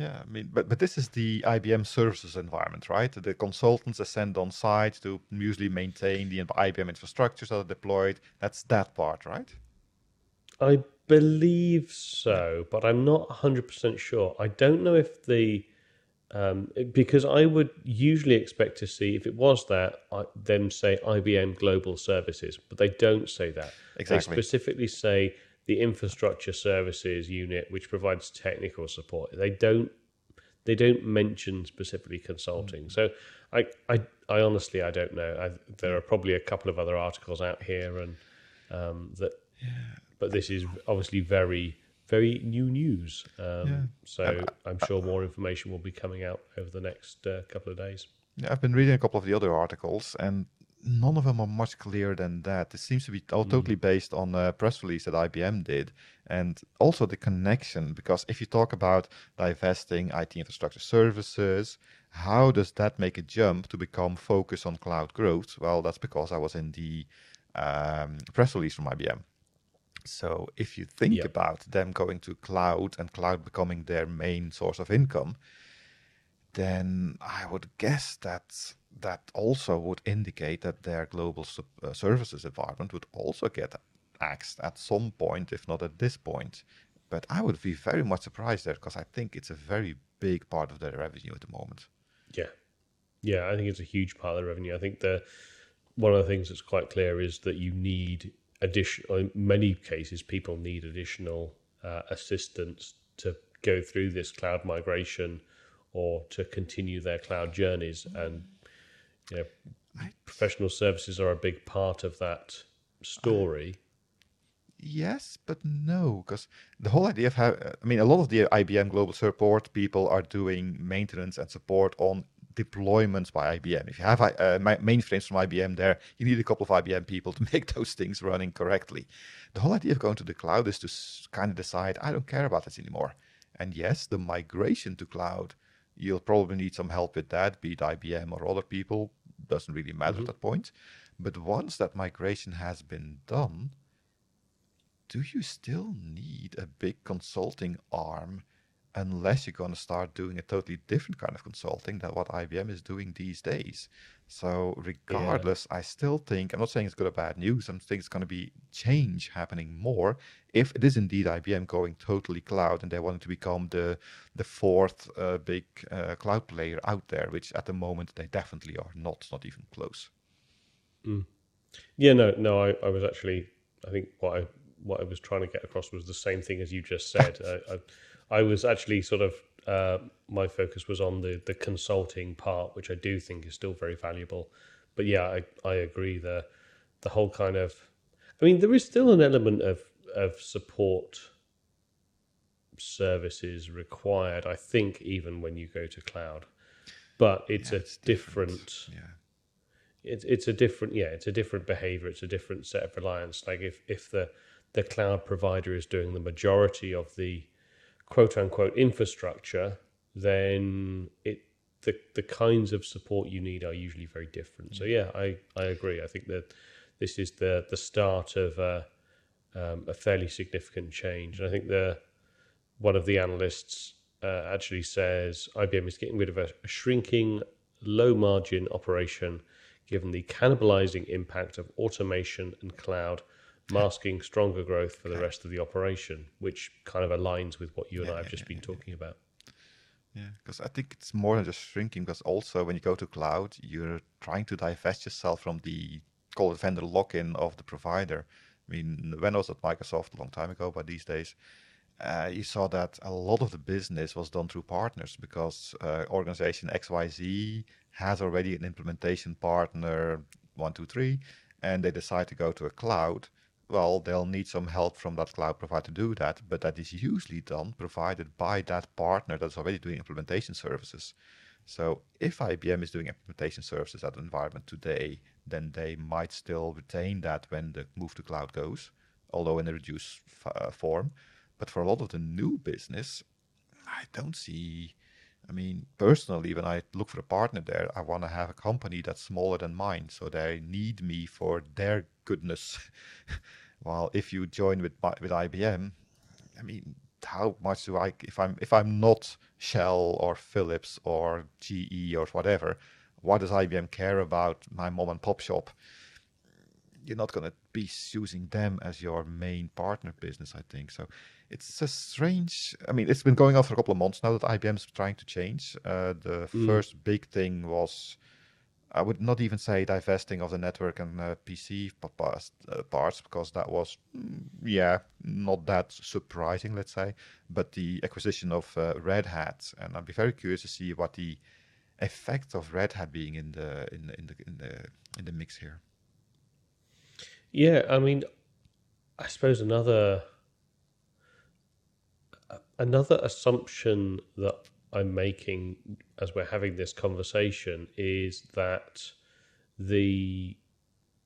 Yeah, 0.00 0.22
I 0.26 0.32
mean, 0.32 0.48
but 0.50 0.66
but 0.66 0.78
this 0.78 0.96
is 0.96 1.10
the 1.10 1.42
IBM 1.46 1.86
services 1.86 2.34
environment, 2.34 2.88
right? 2.88 3.12
The 3.12 3.34
consultants 3.34 4.00
are 4.00 4.06
sent 4.06 4.38
on 4.38 4.50
site 4.50 4.94
to 5.02 5.20
usually 5.30 5.68
maintain 5.68 6.30
the 6.30 6.38
IBM 6.42 6.90
infrastructures 6.90 7.48
that 7.48 7.58
are 7.58 7.64
deployed. 7.64 8.18
That's 8.38 8.62
that 8.64 8.94
part, 8.94 9.26
right? 9.26 9.48
I 10.58 10.82
believe 11.06 11.92
so, 11.92 12.64
but 12.70 12.82
I'm 12.84 13.04
not 13.04 13.28
100% 13.28 13.98
sure. 13.98 14.34
I 14.38 14.48
don't 14.48 14.82
know 14.82 14.94
if 14.94 15.26
the 15.26 15.66
um, 16.30 16.68
because 16.92 17.26
I 17.26 17.44
would 17.44 17.70
usually 17.84 18.36
expect 18.36 18.78
to 18.78 18.86
see 18.86 19.16
if 19.16 19.26
it 19.26 19.34
was 19.34 19.66
that 19.66 19.96
I, 20.12 20.22
them 20.34 20.70
say 20.70 20.98
IBM 21.04 21.58
Global 21.58 21.98
Services, 21.98 22.58
but 22.68 22.78
they 22.78 22.88
don't 22.88 23.28
say 23.28 23.50
that. 23.50 23.74
Exactly. 23.98 24.16
They 24.16 24.42
specifically 24.42 24.86
say 24.86 25.34
the 25.70 25.80
infrastructure 25.80 26.52
services 26.52 27.30
unit, 27.30 27.64
which 27.70 27.88
provides 27.88 28.28
technical 28.28 28.88
support. 28.88 29.30
They 29.32 29.50
don't 29.50 29.88
they 30.64 30.74
don't 30.74 31.04
mention 31.04 31.64
specifically 31.64 32.18
consulting. 32.18 32.90
So 32.90 33.08
I, 33.52 33.66
I 33.88 34.00
I 34.28 34.40
honestly 34.40 34.82
I 34.82 34.90
don't 34.90 35.14
know. 35.14 35.32
I, 35.44 35.48
there 35.80 35.96
are 35.96 36.00
probably 36.00 36.34
a 36.34 36.40
couple 36.40 36.72
of 36.72 36.80
other 36.80 36.96
articles 36.96 37.40
out 37.40 37.62
here 37.62 37.98
and 37.98 38.16
um, 38.72 39.12
that 39.20 39.30
but 40.18 40.32
this 40.32 40.50
is 40.50 40.64
obviously 40.88 41.20
very 41.20 41.76
very 42.08 42.40
new 42.42 42.68
news. 42.68 43.24
Um, 43.38 43.90
So 44.04 44.44
I'm 44.66 44.80
sure 44.88 45.00
more 45.02 45.22
information 45.22 45.70
will 45.70 45.84
be 45.90 45.92
coming 45.92 46.24
out 46.24 46.40
over 46.58 46.70
the 46.70 46.80
next 46.80 47.24
uh, 47.28 47.42
couple 47.48 47.70
of 47.70 47.78
days. 47.78 48.08
Yeah, 48.34 48.48
I've 48.50 48.60
been 48.60 48.74
reading 48.74 48.94
a 48.94 48.98
couple 48.98 49.18
of 49.18 49.24
the 49.24 49.34
other 49.34 49.52
articles, 49.54 50.16
and 50.18 50.46
none 50.82 51.16
of 51.16 51.24
them 51.24 51.40
are 51.40 51.46
much 51.46 51.78
clearer 51.78 52.14
than 52.14 52.42
that. 52.42 52.74
It 52.74 52.78
seems 52.78 53.04
to 53.06 53.10
be 53.10 53.22
all 53.32 53.44
totally 53.44 53.74
based 53.74 54.14
on 54.14 54.34
a 54.34 54.52
press 54.52 54.82
release 54.82 55.04
that 55.04 55.14
IBM 55.14 55.64
did, 55.64 55.92
and 56.26 56.60
also 56.78 57.06
the 57.06 57.16
connection. 57.16 57.92
Because 57.92 58.24
if 58.28 58.40
you 58.40 58.46
talk 58.46 58.72
about 58.72 59.08
divesting 59.36 60.10
IT 60.12 60.36
infrastructure 60.36 60.80
services, 60.80 61.78
how 62.10 62.50
does 62.50 62.72
that 62.72 62.98
make 62.98 63.18
a 63.18 63.22
jump 63.22 63.68
to 63.68 63.76
become 63.76 64.16
focused 64.16 64.66
on 64.66 64.76
cloud 64.76 65.12
growth? 65.14 65.58
Well, 65.60 65.82
that's 65.82 65.98
because 65.98 66.32
I 66.32 66.38
was 66.38 66.54
in 66.54 66.72
the 66.72 67.06
um, 67.54 68.18
press 68.32 68.54
release 68.54 68.74
from 68.74 68.86
IBM. 68.86 69.20
So 70.06 70.48
if 70.56 70.78
you 70.78 70.86
think 70.86 71.12
Yeah. 71.14 71.24
about 71.24 71.60
them 71.70 71.92
going 71.92 72.20
to 72.20 72.34
cloud 72.36 72.96
and 72.98 73.12
cloud 73.12 73.44
becoming 73.44 73.84
their 73.84 74.06
main 74.06 74.50
source 74.50 74.78
of 74.78 74.90
income, 74.90 75.36
then 76.54 77.16
I 77.20 77.46
would 77.46 77.68
guess 77.78 78.16
that 78.16 78.74
that 79.00 79.30
also 79.34 79.78
would 79.78 80.00
indicate 80.04 80.62
that 80.62 80.82
their 80.82 81.06
global 81.06 81.46
uh, 81.82 81.92
services 81.92 82.44
environment 82.44 82.92
would 82.92 83.06
also 83.12 83.48
get 83.48 83.74
axed 84.20 84.60
at 84.60 84.78
some 84.78 85.12
point, 85.12 85.52
if 85.52 85.66
not 85.68 85.82
at 85.82 85.98
this 85.98 86.16
point. 86.16 86.64
But 87.08 87.26
I 87.28 87.42
would 87.42 87.60
be 87.62 87.72
very 87.72 88.04
much 88.04 88.22
surprised 88.22 88.64
there 88.64 88.74
because 88.74 88.96
I 88.96 89.04
think 89.12 89.36
it's 89.36 89.50
a 89.50 89.54
very 89.54 89.96
big 90.20 90.48
part 90.50 90.70
of 90.70 90.78
their 90.78 90.92
revenue 90.92 91.32
at 91.34 91.40
the 91.40 91.50
moment. 91.50 91.86
Yeah, 92.32 92.50
yeah, 93.22 93.48
I 93.48 93.56
think 93.56 93.68
it's 93.68 93.80
a 93.80 93.84
huge 93.84 94.16
part 94.16 94.36
of 94.36 94.42
the 94.42 94.48
revenue. 94.48 94.74
I 94.74 94.78
think 94.78 95.00
the 95.00 95.22
one 95.96 96.14
of 96.14 96.18
the 96.18 96.28
things 96.28 96.48
that's 96.48 96.62
quite 96.62 96.90
clear 96.90 97.20
is 97.20 97.40
that 97.40 97.56
you 97.56 97.72
need 97.72 98.32
additional. 98.62 99.18
In 99.18 99.30
many 99.34 99.74
cases, 99.74 100.22
people 100.22 100.56
need 100.56 100.84
additional 100.84 101.52
uh, 101.82 102.02
assistance 102.10 102.94
to 103.18 103.34
go 103.62 103.82
through 103.82 104.10
this 104.10 104.30
cloud 104.30 104.64
migration 104.64 105.40
or 105.92 106.24
to 106.30 106.44
continue 106.44 107.00
their 107.00 107.18
cloud 107.18 107.52
journeys, 107.52 108.06
and 108.14 108.44
you 109.30 109.36
know, 109.38 110.08
professional 110.26 110.68
services 110.68 111.20
are 111.20 111.30
a 111.30 111.36
big 111.36 111.64
part 111.66 112.04
of 112.04 112.18
that 112.18 112.62
story. 113.02 113.76
Yes, 114.82 115.36
but 115.44 115.58
no, 115.62 116.24
because 116.26 116.48
the 116.78 116.90
whole 116.90 117.06
idea 117.06 117.26
of 117.26 117.34
how 117.34 117.50
I 117.50 117.86
mean, 117.86 117.98
a 117.98 118.04
lot 118.04 118.20
of 118.20 118.30
the 118.30 118.48
IBM 118.50 118.88
global 118.88 119.12
support 119.12 119.72
people 119.72 120.08
are 120.08 120.22
doing 120.22 120.76
maintenance 120.80 121.36
and 121.36 121.50
support 121.50 121.94
on 121.98 122.24
deployments 122.54 123.32
by 123.32 123.58
IBM. 123.58 123.88
If 123.88 123.98
you 123.98 124.04
have 124.04 124.20
uh, 124.20 124.58
ma- 124.60 124.76
mainframes 124.76 125.26
from 125.26 125.36
IBM 125.38 125.76
there, 125.76 125.98
you 126.18 126.26
need 126.26 126.38
a 126.38 126.44
couple 126.44 126.64
of 126.64 126.84
IBM 126.84 127.06
people 127.06 127.32
to 127.34 127.46
make 127.52 127.74
those 127.74 127.94
things 127.94 128.22
running 128.22 128.52
correctly. 128.52 129.06
The 129.54 129.60
whole 129.60 129.74
idea 129.74 129.92
of 129.92 129.98
going 129.98 130.16
to 130.16 130.24
the 130.24 130.34
cloud 130.34 130.66
is 130.68 130.78
to 130.80 130.88
kind 131.30 131.50
of 131.50 131.56
decide, 131.56 131.98
I 132.00 132.12
don't 132.12 132.26
care 132.26 132.46
about 132.46 132.64
this 132.64 132.78
anymore. 132.78 133.14
And 133.56 133.74
yes, 133.74 134.06
the 134.06 134.18
migration 134.18 134.96
to 134.96 135.06
cloud, 135.06 135.54
you'll 135.96 136.20
probably 136.20 136.56
need 136.56 136.74
some 136.74 136.88
help 136.88 137.16
with 137.16 137.28
that, 137.28 137.60
be 137.60 137.72
it 137.72 137.80
IBM 137.80 138.32
or 138.32 138.48
other 138.48 138.62
people, 138.62 139.12
doesn't 139.48 139.74
really 139.74 139.92
matter 139.92 140.10
at 140.10 140.14
mm-hmm. 140.16 140.24
that 140.26 140.40
point. 140.40 140.72
But 141.18 141.36
once 141.36 141.76
that 141.76 141.96
migration 141.96 142.52
has 142.52 142.82
been 142.82 143.18
done, 143.26 143.70
do 145.08 145.20
you 145.20 145.42
still 145.42 145.94
need 146.00 146.54
a 146.56 146.66
big 146.66 147.02
consulting 147.04 147.76
arm 147.92 148.44
unless 148.94 149.46
you're 149.46 149.52
going 149.52 149.72
to 149.72 149.80
start 149.80 150.14
doing 150.14 150.38
a 150.38 150.42
totally 150.42 150.78
different 150.86 151.18
kind 151.18 151.34
of 151.34 151.44
consulting 151.44 151.98
than 151.98 152.10
what 152.10 152.28
IBM 152.28 152.70
is 152.70 152.82
doing 152.82 153.12
these 153.16 153.40
days. 153.40 153.88
So, 154.26 154.74
regardless, 154.76 155.66
yeah. 155.70 155.78
I 155.78 155.80
still 155.80 156.18
think 156.18 156.52
I'm 156.52 156.60
not 156.60 156.70
saying 156.70 156.86
it's 156.86 156.94
good 156.94 157.06
or 157.06 157.12
bad 157.12 157.36
news. 157.36 157.68
I'm 157.68 157.80
saying 157.80 157.98
it's 157.98 158.08
going 158.08 158.20
to 158.20 158.26
be 158.26 158.52
change 158.72 159.30
happening 159.34 159.76
more 159.80 160.18
if 160.54 160.72
it 160.76 160.84
is 160.84 160.96
indeed 160.96 161.26
IBM 161.26 161.66
going 161.66 161.96
totally 161.96 162.40
cloud 162.40 162.82
and 162.82 162.92
they 162.92 163.00
want 163.00 163.22
to 163.22 163.28
become 163.28 163.68
the 163.70 163.98
the 164.36 164.44
fourth 164.44 165.10
uh, 165.18 165.38
big 165.38 165.64
uh, 165.90 166.14
cloud 166.16 166.46
player 166.46 166.78
out 166.84 167.08
there, 167.08 167.28
which 167.30 167.52
at 167.54 167.66
the 167.66 167.72
moment 167.72 168.14
they 168.14 168.26
definitely 168.26 168.76
are 168.76 168.92
not, 168.94 169.26
not 169.32 169.44
even 169.44 169.64
close. 169.74 170.10
Mm. 171.04 171.26
Yeah, 171.96 172.12
no, 172.12 172.32
no. 172.36 172.62
I, 172.62 172.74
I 172.84 172.88
was 172.88 173.04
actually, 173.04 173.48
I 173.86 173.90
think 173.90 174.08
what 174.20 174.38
I 174.38 174.46
what 174.82 175.00
I 175.00 175.04
was 175.04 175.20
trying 175.20 175.42
to 175.42 175.46
get 175.46 175.64
across 175.64 175.92
was 175.92 176.06
the 176.06 176.14
same 176.14 176.42
thing 176.42 176.60
as 176.60 176.72
you 176.72 176.82
just 176.82 177.10
said. 177.10 177.38
I, 177.46 177.74
I, 177.74 177.78
I 178.30 178.42
was 178.42 178.64
actually 178.64 179.02
sort 179.02 179.22
of 179.22 179.34
uh, 179.66 179.98
my 180.28 180.46
focus 180.46 180.88
was 180.88 181.00
on 181.00 181.20
the 181.20 181.40
the 181.44 181.54
consulting 181.54 182.34
part, 182.34 182.74
which 182.76 182.90
I 182.90 182.94
do 182.94 183.20
think 183.20 183.46
is 183.46 183.54
still 183.54 183.72
very 183.72 183.94
valuable. 183.96 184.48
But 184.96 185.06
yeah, 185.06 185.22
I, 185.64 185.68
I 185.68 185.74
agree. 185.74 186.18
The 186.18 186.44
the 187.02 187.10
whole 187.10 187.30
kind 187.30 187.56
of, 187.56 187.74
I 188.40 188.44
mean, 188.44 188.60
there 188.60 188.74
is 188.74 188.84
still 188.84 189.10
an 189.10 189.20
element 189.20 189.62
of 189.62 189.80
of 190.14 190.40
support 190.40 191.20
services 192.78 193.70
required. 193.70 194.46
I 194.46 194.56
think 194.56 195.00
even 195.02 195.40
when 195.40 195.56
you 195.56 195.66
go 195.68 195.86
to 195.86 196.00
cloud, 196.00 196.46
but 197.18 197.44
it's 197.48 197.70
yeah, 197.72 197.78
a 197.78 197.80
it's 197.80 197.96
different. 197.96 198.50
different 198.50 198.88
yeah. 198.92 199.10
It's 200.02 200.24
it's 200.24 200.48
a 200.48 200.52
different 200.54 200.94
yeah 200.94 201.06
it's 201.06 201.26
a 201.26 201.32
different 201.32 201.66
behavior 201.66 202.08
it's 202.08 202.22
a 202.22 202.26
different 202.26 202.66
set 202.66 202.82
of 202.84 202.96
reliance 202.96 203.44
like 203.46 203.60
if 203.60 203.82
if 203.86 204.10
the 204.10 204.30
the 204.72 204.82
cloud 204.82 205.26
provider 205.26 205.74
is 205.74 205.84
doing 205.84 206.14
the 206.14 206.20
majority 206.20 206.94
of 206.94 207.14
the 207.16 207.44
quote 208.10 208.36
unquote 208.36 208.76
infrastructure, 208.76 209.78
then 210.14 211.08
it 211.24 211.42
the 211.82 211.94
the 212.14 212.22
kinds 212.22 212.72
of 212.72 212.84
support 212.84 213.28
you 213.28 213.40
need 213.40 213.64
are 213.64 213.72
usually 213.72 214.06
very 214.06 214.26
different. 214.26 214.74
So 214.74 214.84
yeah, 214.84 215.10
I, 215.14 215.36
I 215.56 215.64
agree. 215.64 216.02
I 216.02 216.06
think 216.06 216.26
that 216.26 216.52
this 216.98 217.18
is 217.18 217.30
the 217.32 217.66
the 217.70 217.76
start 217.76 218.36
of 218.36 218.58
a, 218.58 218.86
um, 219.54 219.84
a 219.88 219.94
fairly 219.94 220.28
significant 220.28 220.90
change. 220.90 221.38
And 221.38 221.48
I 221.48 221.50
think 221.50 221.68
the 221.68 221.98
one 222.78 222.96
of 222.96 223.06
the 223.06 223.18
analysts 223.18 223.94
uh, 224.22 224.50
actually 224.52 224.82
says 224.82 225.48
IBM 225.56 225.88
is 225.88 225.96
getting 225.96 226.18
rid 226.18 226.28
of 226.28 226.38
a, 226.38 226.48
a 226.64 226.68
shrinking 226.68 227.42
low 227.82 228.14
margin 228.14 228.68
operation 228.72 229.40
given 229.86 230.10
the 230.10 230.22
cannibalizing 230.24 231.04
impact 231.08 231.58
of 231.58 231.70
automation 231.78 232.54
and 232.60 232.76
cloud 232.76 233.22
masking 233.72 234.20
stronger 234.20 234.62
growth 234.62 234.96
for 234.96 235.08
the 235.08 235.18
rest 235.18 235.44
of 235.44 235.50
the 235.50 235.58
operation, 235.58 236.26
which 236.38 236.70
kind 236.84 237.04
of 237.04 237.10
aligns 237.18 237.58
with 237.58 237.76
what 237.76 237.92
you 237.92 238.00
and 238.00 238.08
yeah, 238.08 238.14
I 238.14 238.18
have 238.18 238.28
just 238.28 238.44
yeah, 238.44 238.48
been 238.48 238.58
yeah, 238.58 238.62
talking 238.62 238.94
about. 238.94 239.16
Yeah, 240.14 240.30
because 240.38 240.60
I 240.60 240.68
think 240.68 240.94
it's 240.98 241.14
more 241.14 241.36
than 241.36 241.44
just 241.44 241.60
shrinking. 241.60 242.04
Because 242.04 242.20
also, 242.22 242.64
when 242.64 242.74
you 242.74 242.80
go 242.80 242.94
to 242.96 243.06
cloud, 243.06 243.56
you're 243.60 244.00
trying 244.20 244.44
to 244.46 244.56
divest 244.56 245.04
yourself 245.04 245.40
from 245.40 245.60
the 245.62 246.00
call 246.34 246.52
it 246.52 246.58
vendor 246.58 246.82
lock-in 246.82 247.36
of 247.36 247.56
the 247.56 247.62
provider. 247.62 248.26
I 248.68 248.72
mean, 248.72 249.14
when 249.18 249.34
I 249.34 249.38
was 249.38 249.50
at 249.50 249.62
Microsoft 249.62 250.14
a 250.14 250.18
long 250.18 250.30
time 250.30 250.50
ago, 250.50 250.70
but 250.70 250.86
these 250.86 251.04
days, 251.04 251.34
uh, 252.00 252.30
you 252.32 252.42
saw 252.42 252.66
that 252.68 252.98
a 253.02 253.10
lot 253.10 253.42
of 253.42 253.50
the 253.50 253.58
business 253.58 254.16
was 254.16 254.30
done 254.30 254.48
through 254.48 254.62
partners 254.62 255.16
because 255.20 255.74
uh, 255.80 256.04
organization 256.08 256.70
XYZ 256.72 257.64
has 257.92 258.22
already 258.22 258.54
an 258.54 258.64
implementation 258.64 259.34
partner 259.34 260.22
one, 260.56 260.72
two, 260.72 260.86
three, 260.86 261.20
and 261.62 261.82
they 261.82 261.90
decide 261.90 262.28
to 262.28 262.34
go 262.34 262.52
to 262.52 262.66
a 262.66 262.70
cloud 262.70 263.28
well, 263.70 264.00
they'll 264.00 264.26
need 264.26 264.48
some 264.48 264.66
help 264.66 264.96
from 264.96 265.14
that 265.16 265.32
cloud 265.32 265.58
provider 265.58 265.86
to 265.86 265.90
do 265.92 266.14
that, 266.16 266.42
but 266.48 266.60
that 266.62 266.78
is 266.78 266.92
usually 266.92 267.40
done 267.40 267.74
provided 267.78 268.36
by 268.36 268.62
that 268.62 268.94
partner 268.96 269.38
that's 269.38 269.56
already 269.56 269.78
doing 269.78 269.98
implementation 269.98 270.54
services. 270.54 271.14
So 271.66 272.02
if 272.18 272.38
IBM 272.38 272.82
is 272.82 272.90
doing 272.90 273.06
implementation 273.06 273.62
services 273.62 274.02
at 274.02 274.14
the 274.14 274.20
environment 274.20 274.66
today, 274.66 275.20
then 275.46 275.70
they 275.72 275.94
might 275.96 276.32
still 276.32 276.72
retain 276.72 277.20
that 277.20 277.46
when 277.50 277.72
the 277.72 277.86
move 277.94 278.14
to 278.16 278.22
cloud 278.22 278.52
goes, 278.52 278.90
although 279.32 279.58
in 279.58 279.68
a 279.68 279.72
reduced 279.72 280.20
uh, 280.46 280.70
form. 280.70 281.12
But 281.58 281.70
for 281.70 281.82
a 281.82 281.86
lot 281.86 282.00
of 282.00 282.08
the 282.08 282.18
new 282.18 282.58
business, 282.58 283.22
I 283.86 284.04
don't 284.12 284.34
see. 284.34 284.94
I 285.50 285.52
mean, 285.52 285.86
personally, 285.98 286.54
when 286.54 286.64
I 286.64 286.82
look 286.94 287.08
for 287.08 287.18
a 287.18 287.24
partner 287.24 287.60
there, 287.60 287.90
I 287.96 288.02
want 288.02 288.22
to 288.22 288.28
have 288.28 288.50
a 288.50 288.54
company 288.54 289.02
that's 289.02 289.20
smaller 289.20 289.58
than 289.58 289.74
mine, 289.74 290.06
so 290.08 290.28
they 290.28 290.62
need 290.64 291.02
me 291.02 291.26
for 291.26 291.64
their 291.74 292.06
goodness. 292.24 292.78
While 293.82 294.10
if 294.12 294.32
you 294.32 294.46
join 294.46 294.80
with 294.80 294.92
with 295.20 295.32
IBM, 295.32 295.90
I 296.56 296.62
mean, 296.62 296.94
how 297.24 297.56
much 297.60 297.84
do 297.86 297.96
I 297.96 298.12
if 298.22 298.38
I'm 298.38 298.56
if 298.60 298.72
I'm 298.72 299.00
not 299.00 299.36
Shell 299.58 300.16
or 300.20 300.36
Philips 300.36 301.00
or 301.02 301.46
GE 301.58 302.14
or 302.16 302.26
whatever, 302.26 302.78
what 303.20 303.40
does 303.40 303.50
IBM 303.50 303.90
care 303.90 304.20
about 304.20 304.64
my 304.72 304.88
mom 304.88 305.08
and 305.08 305.20
pop 305.20 305.40
shop? 305.40 305.70
You're 307.04 307.16
not 307.16 307.32
going 307.32 307.44
to 307.44 307.52
be 307.72 307.88
using 308.12 308.46
them 308.50 308.78
as 308.82 309.00
your 309.02 309.24
main 309.24 309.70
partner 309.74 310.14
business, 310.20 310.54
I 310.56 310.62
think. 310.68 310.90
So 310.90 311.06
it's 311.50 311.82
a 311.82 311.88
strange. 311.88 312.76
I 312.88 312.92
mean, 312.92 313.08
it's 313.08 313.22
been 313.22 313.34
going 313.34 313.56
on 313.56 313.62
for 313.62 313.74
a 313.74 313.76
couple 313.76 313.92
of 313.92 313.98
months 313.98 314.22
now 314.22 314.36
that 314.36 314.42
IBM's 314.42 314.86
trying 314.86 315.16
to 315.16 315.24
change. 315.24 315.76
Uh, 315.84 316.14
the 316.20 316.48
mm. 316.52 316.66
first 316.66 317.02
big 317.04 317.26
thing 317.26 317.68
was 317.68 318.16
I 318.92 319.02
would 319.02 319.20
not 319.20 319.40
even 319.40 319.58
say 319.58 319.84
divesting 319.84 320.40
of 320.40 320.50
the 320.50 320.58
network 320.58 320.98
and 320.98 321.20
uh, 321.20 321.36
PC 321.46 321.92
parts, 322.16 322.50
uh, 322.68 322.82
parts 322.82 323.20
because 323.20 323.52
that 323.52 323.70
was, 323.70 323.96
mm, 324.16 324.42
yeah, 324.64 324.98
not 325.22 325.66
that 325.66 325.92
surprising, 325.92 326.74
let's 326.74 326.92
say. 326.92 327.14
But 327.48 327.72
the 327.72 328.00
acquisition 328.02 328.50
of 328.50 328.76
uh, 328.76 328.94
Red 329.00 329.26
Hat, 329.26 329.72
and 329.78 329.96
I'd 329.96 330.06
be 330.06 330.12
very 330.12 330.32
curious 330.32 330.62
to 330.62 330.68
see 330.68 330.92
what 330.92 331.12
the 331.12 331.38
effect 332.00 332.54
of 332.54 332.74
Red 332.74 332.94
Hat 332.94 333.12
being 333.12 333.36
in 333.36 333.52
the 333.52 333.86
in 333.94 334.06
the 334.06 334.18
in 334.18 334.26
the 334.26 334.34
in 334.46 334.56
the, 334.58 334.84
in 335.18 335.24
the 335.24 335.32
mix 335.32 335.56
here. 335.56 335.80
Yeah, 337.52 337.82
I 337.88 337.98
mean, 337.98 338.22
I 339.18 339.26
suppose 339.26 339.60
another 339.60 340.22
another 342.78 343.20
assumption 343.22 344.18
that 344.36 344.56
I'm 344.92 345.14
making 345.14 345.76
as 346.18 346.34
we're 346.34 346.46
having 346.46 346.76
this 346.76 346.92
conversation 346.92 347.86
is 347.96 348.42
that 348.54 349.02
the 349.78 350.56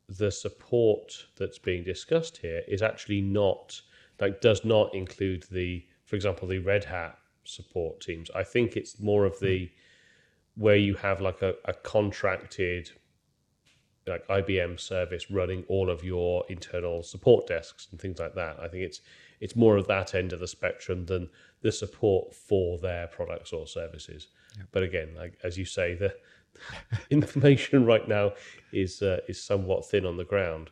the 0.08 0.30
support 0.30 1.26
that's 1.36 1.58
being 1.58 1.82
discussed 1.82 2.36
here 2.38 2.62
is 2.68 2.82
actually 2.82 3.22
not 3.22 3.80
like 4.20 4.40
does 4.40 4.64
not 4.64 4.94
include 4.94 5.44
the 5.50 5.84
for 6.04 6.16
example 6.16 6.46
the 6.48 6.58
red 6.58 6.84
hat 6.84 7.18
support 7.44 8.00
teams. 8.00 8.30
I 8.34 8.42
think 8.42 8.76
it's 8.76 9.00
more 9.00 9.24
of 9.24 9.38
the 9.40 9.70
where 10.56 10.76
you 10.76 10.94
have 10.94 11.20
like 11.20 11.42
a, 11.42 11.54
a 11.64 11.74
contracted 11.74 12.90
like 14.06 14.26
ibm 14.28 14.78
service 14.78 15.30
running 15.30 15.64
all 15.68 15.90
of 15.90 16.04
your 16.04 16.44
internal 16.48 17.02
support 17.02 17.46
desks 17.46 17.88
and 17.90 18.00
things 18.00 18.18
like 18.18 18.34
that 18.34 18.58
i 18.60 18.68
think 18.68 18.82
it's 18.82 19.00
it's 19.40 19.56
more 19.56 19.76
of 19.76 19.86
that 19.86 20.14
end 20.14 20.32
of 20.32 20.40
the 20.40 20.48
spectrum 20.48 21.04
than 21.06 21.28
the 21.60 21.72
support 21.72 22.34
for 22.34 22.78
their 22.78 23.06
products 23.08 23.52
or 23.52 23.66
services. 23.66 24.28
Yep. 24.56 24.66
But 24.72 24.82
again, 24.82 25.14
like 25.16 25.38
as 25.42 25.58
you 25.58 25.64
say, 25.64 25.94
the 25.94 26.14
information 27.10 27.84
right 27.84 28.06
now 28.08 28.32
is 28.72 29.02
uh, 29.02 29.20
is 29.28 29.42
somewhat 29.42 29.86
thin 29.86 30.06
on 30.06 30.16
the 30.16 30.24
ground. 30.24 30.70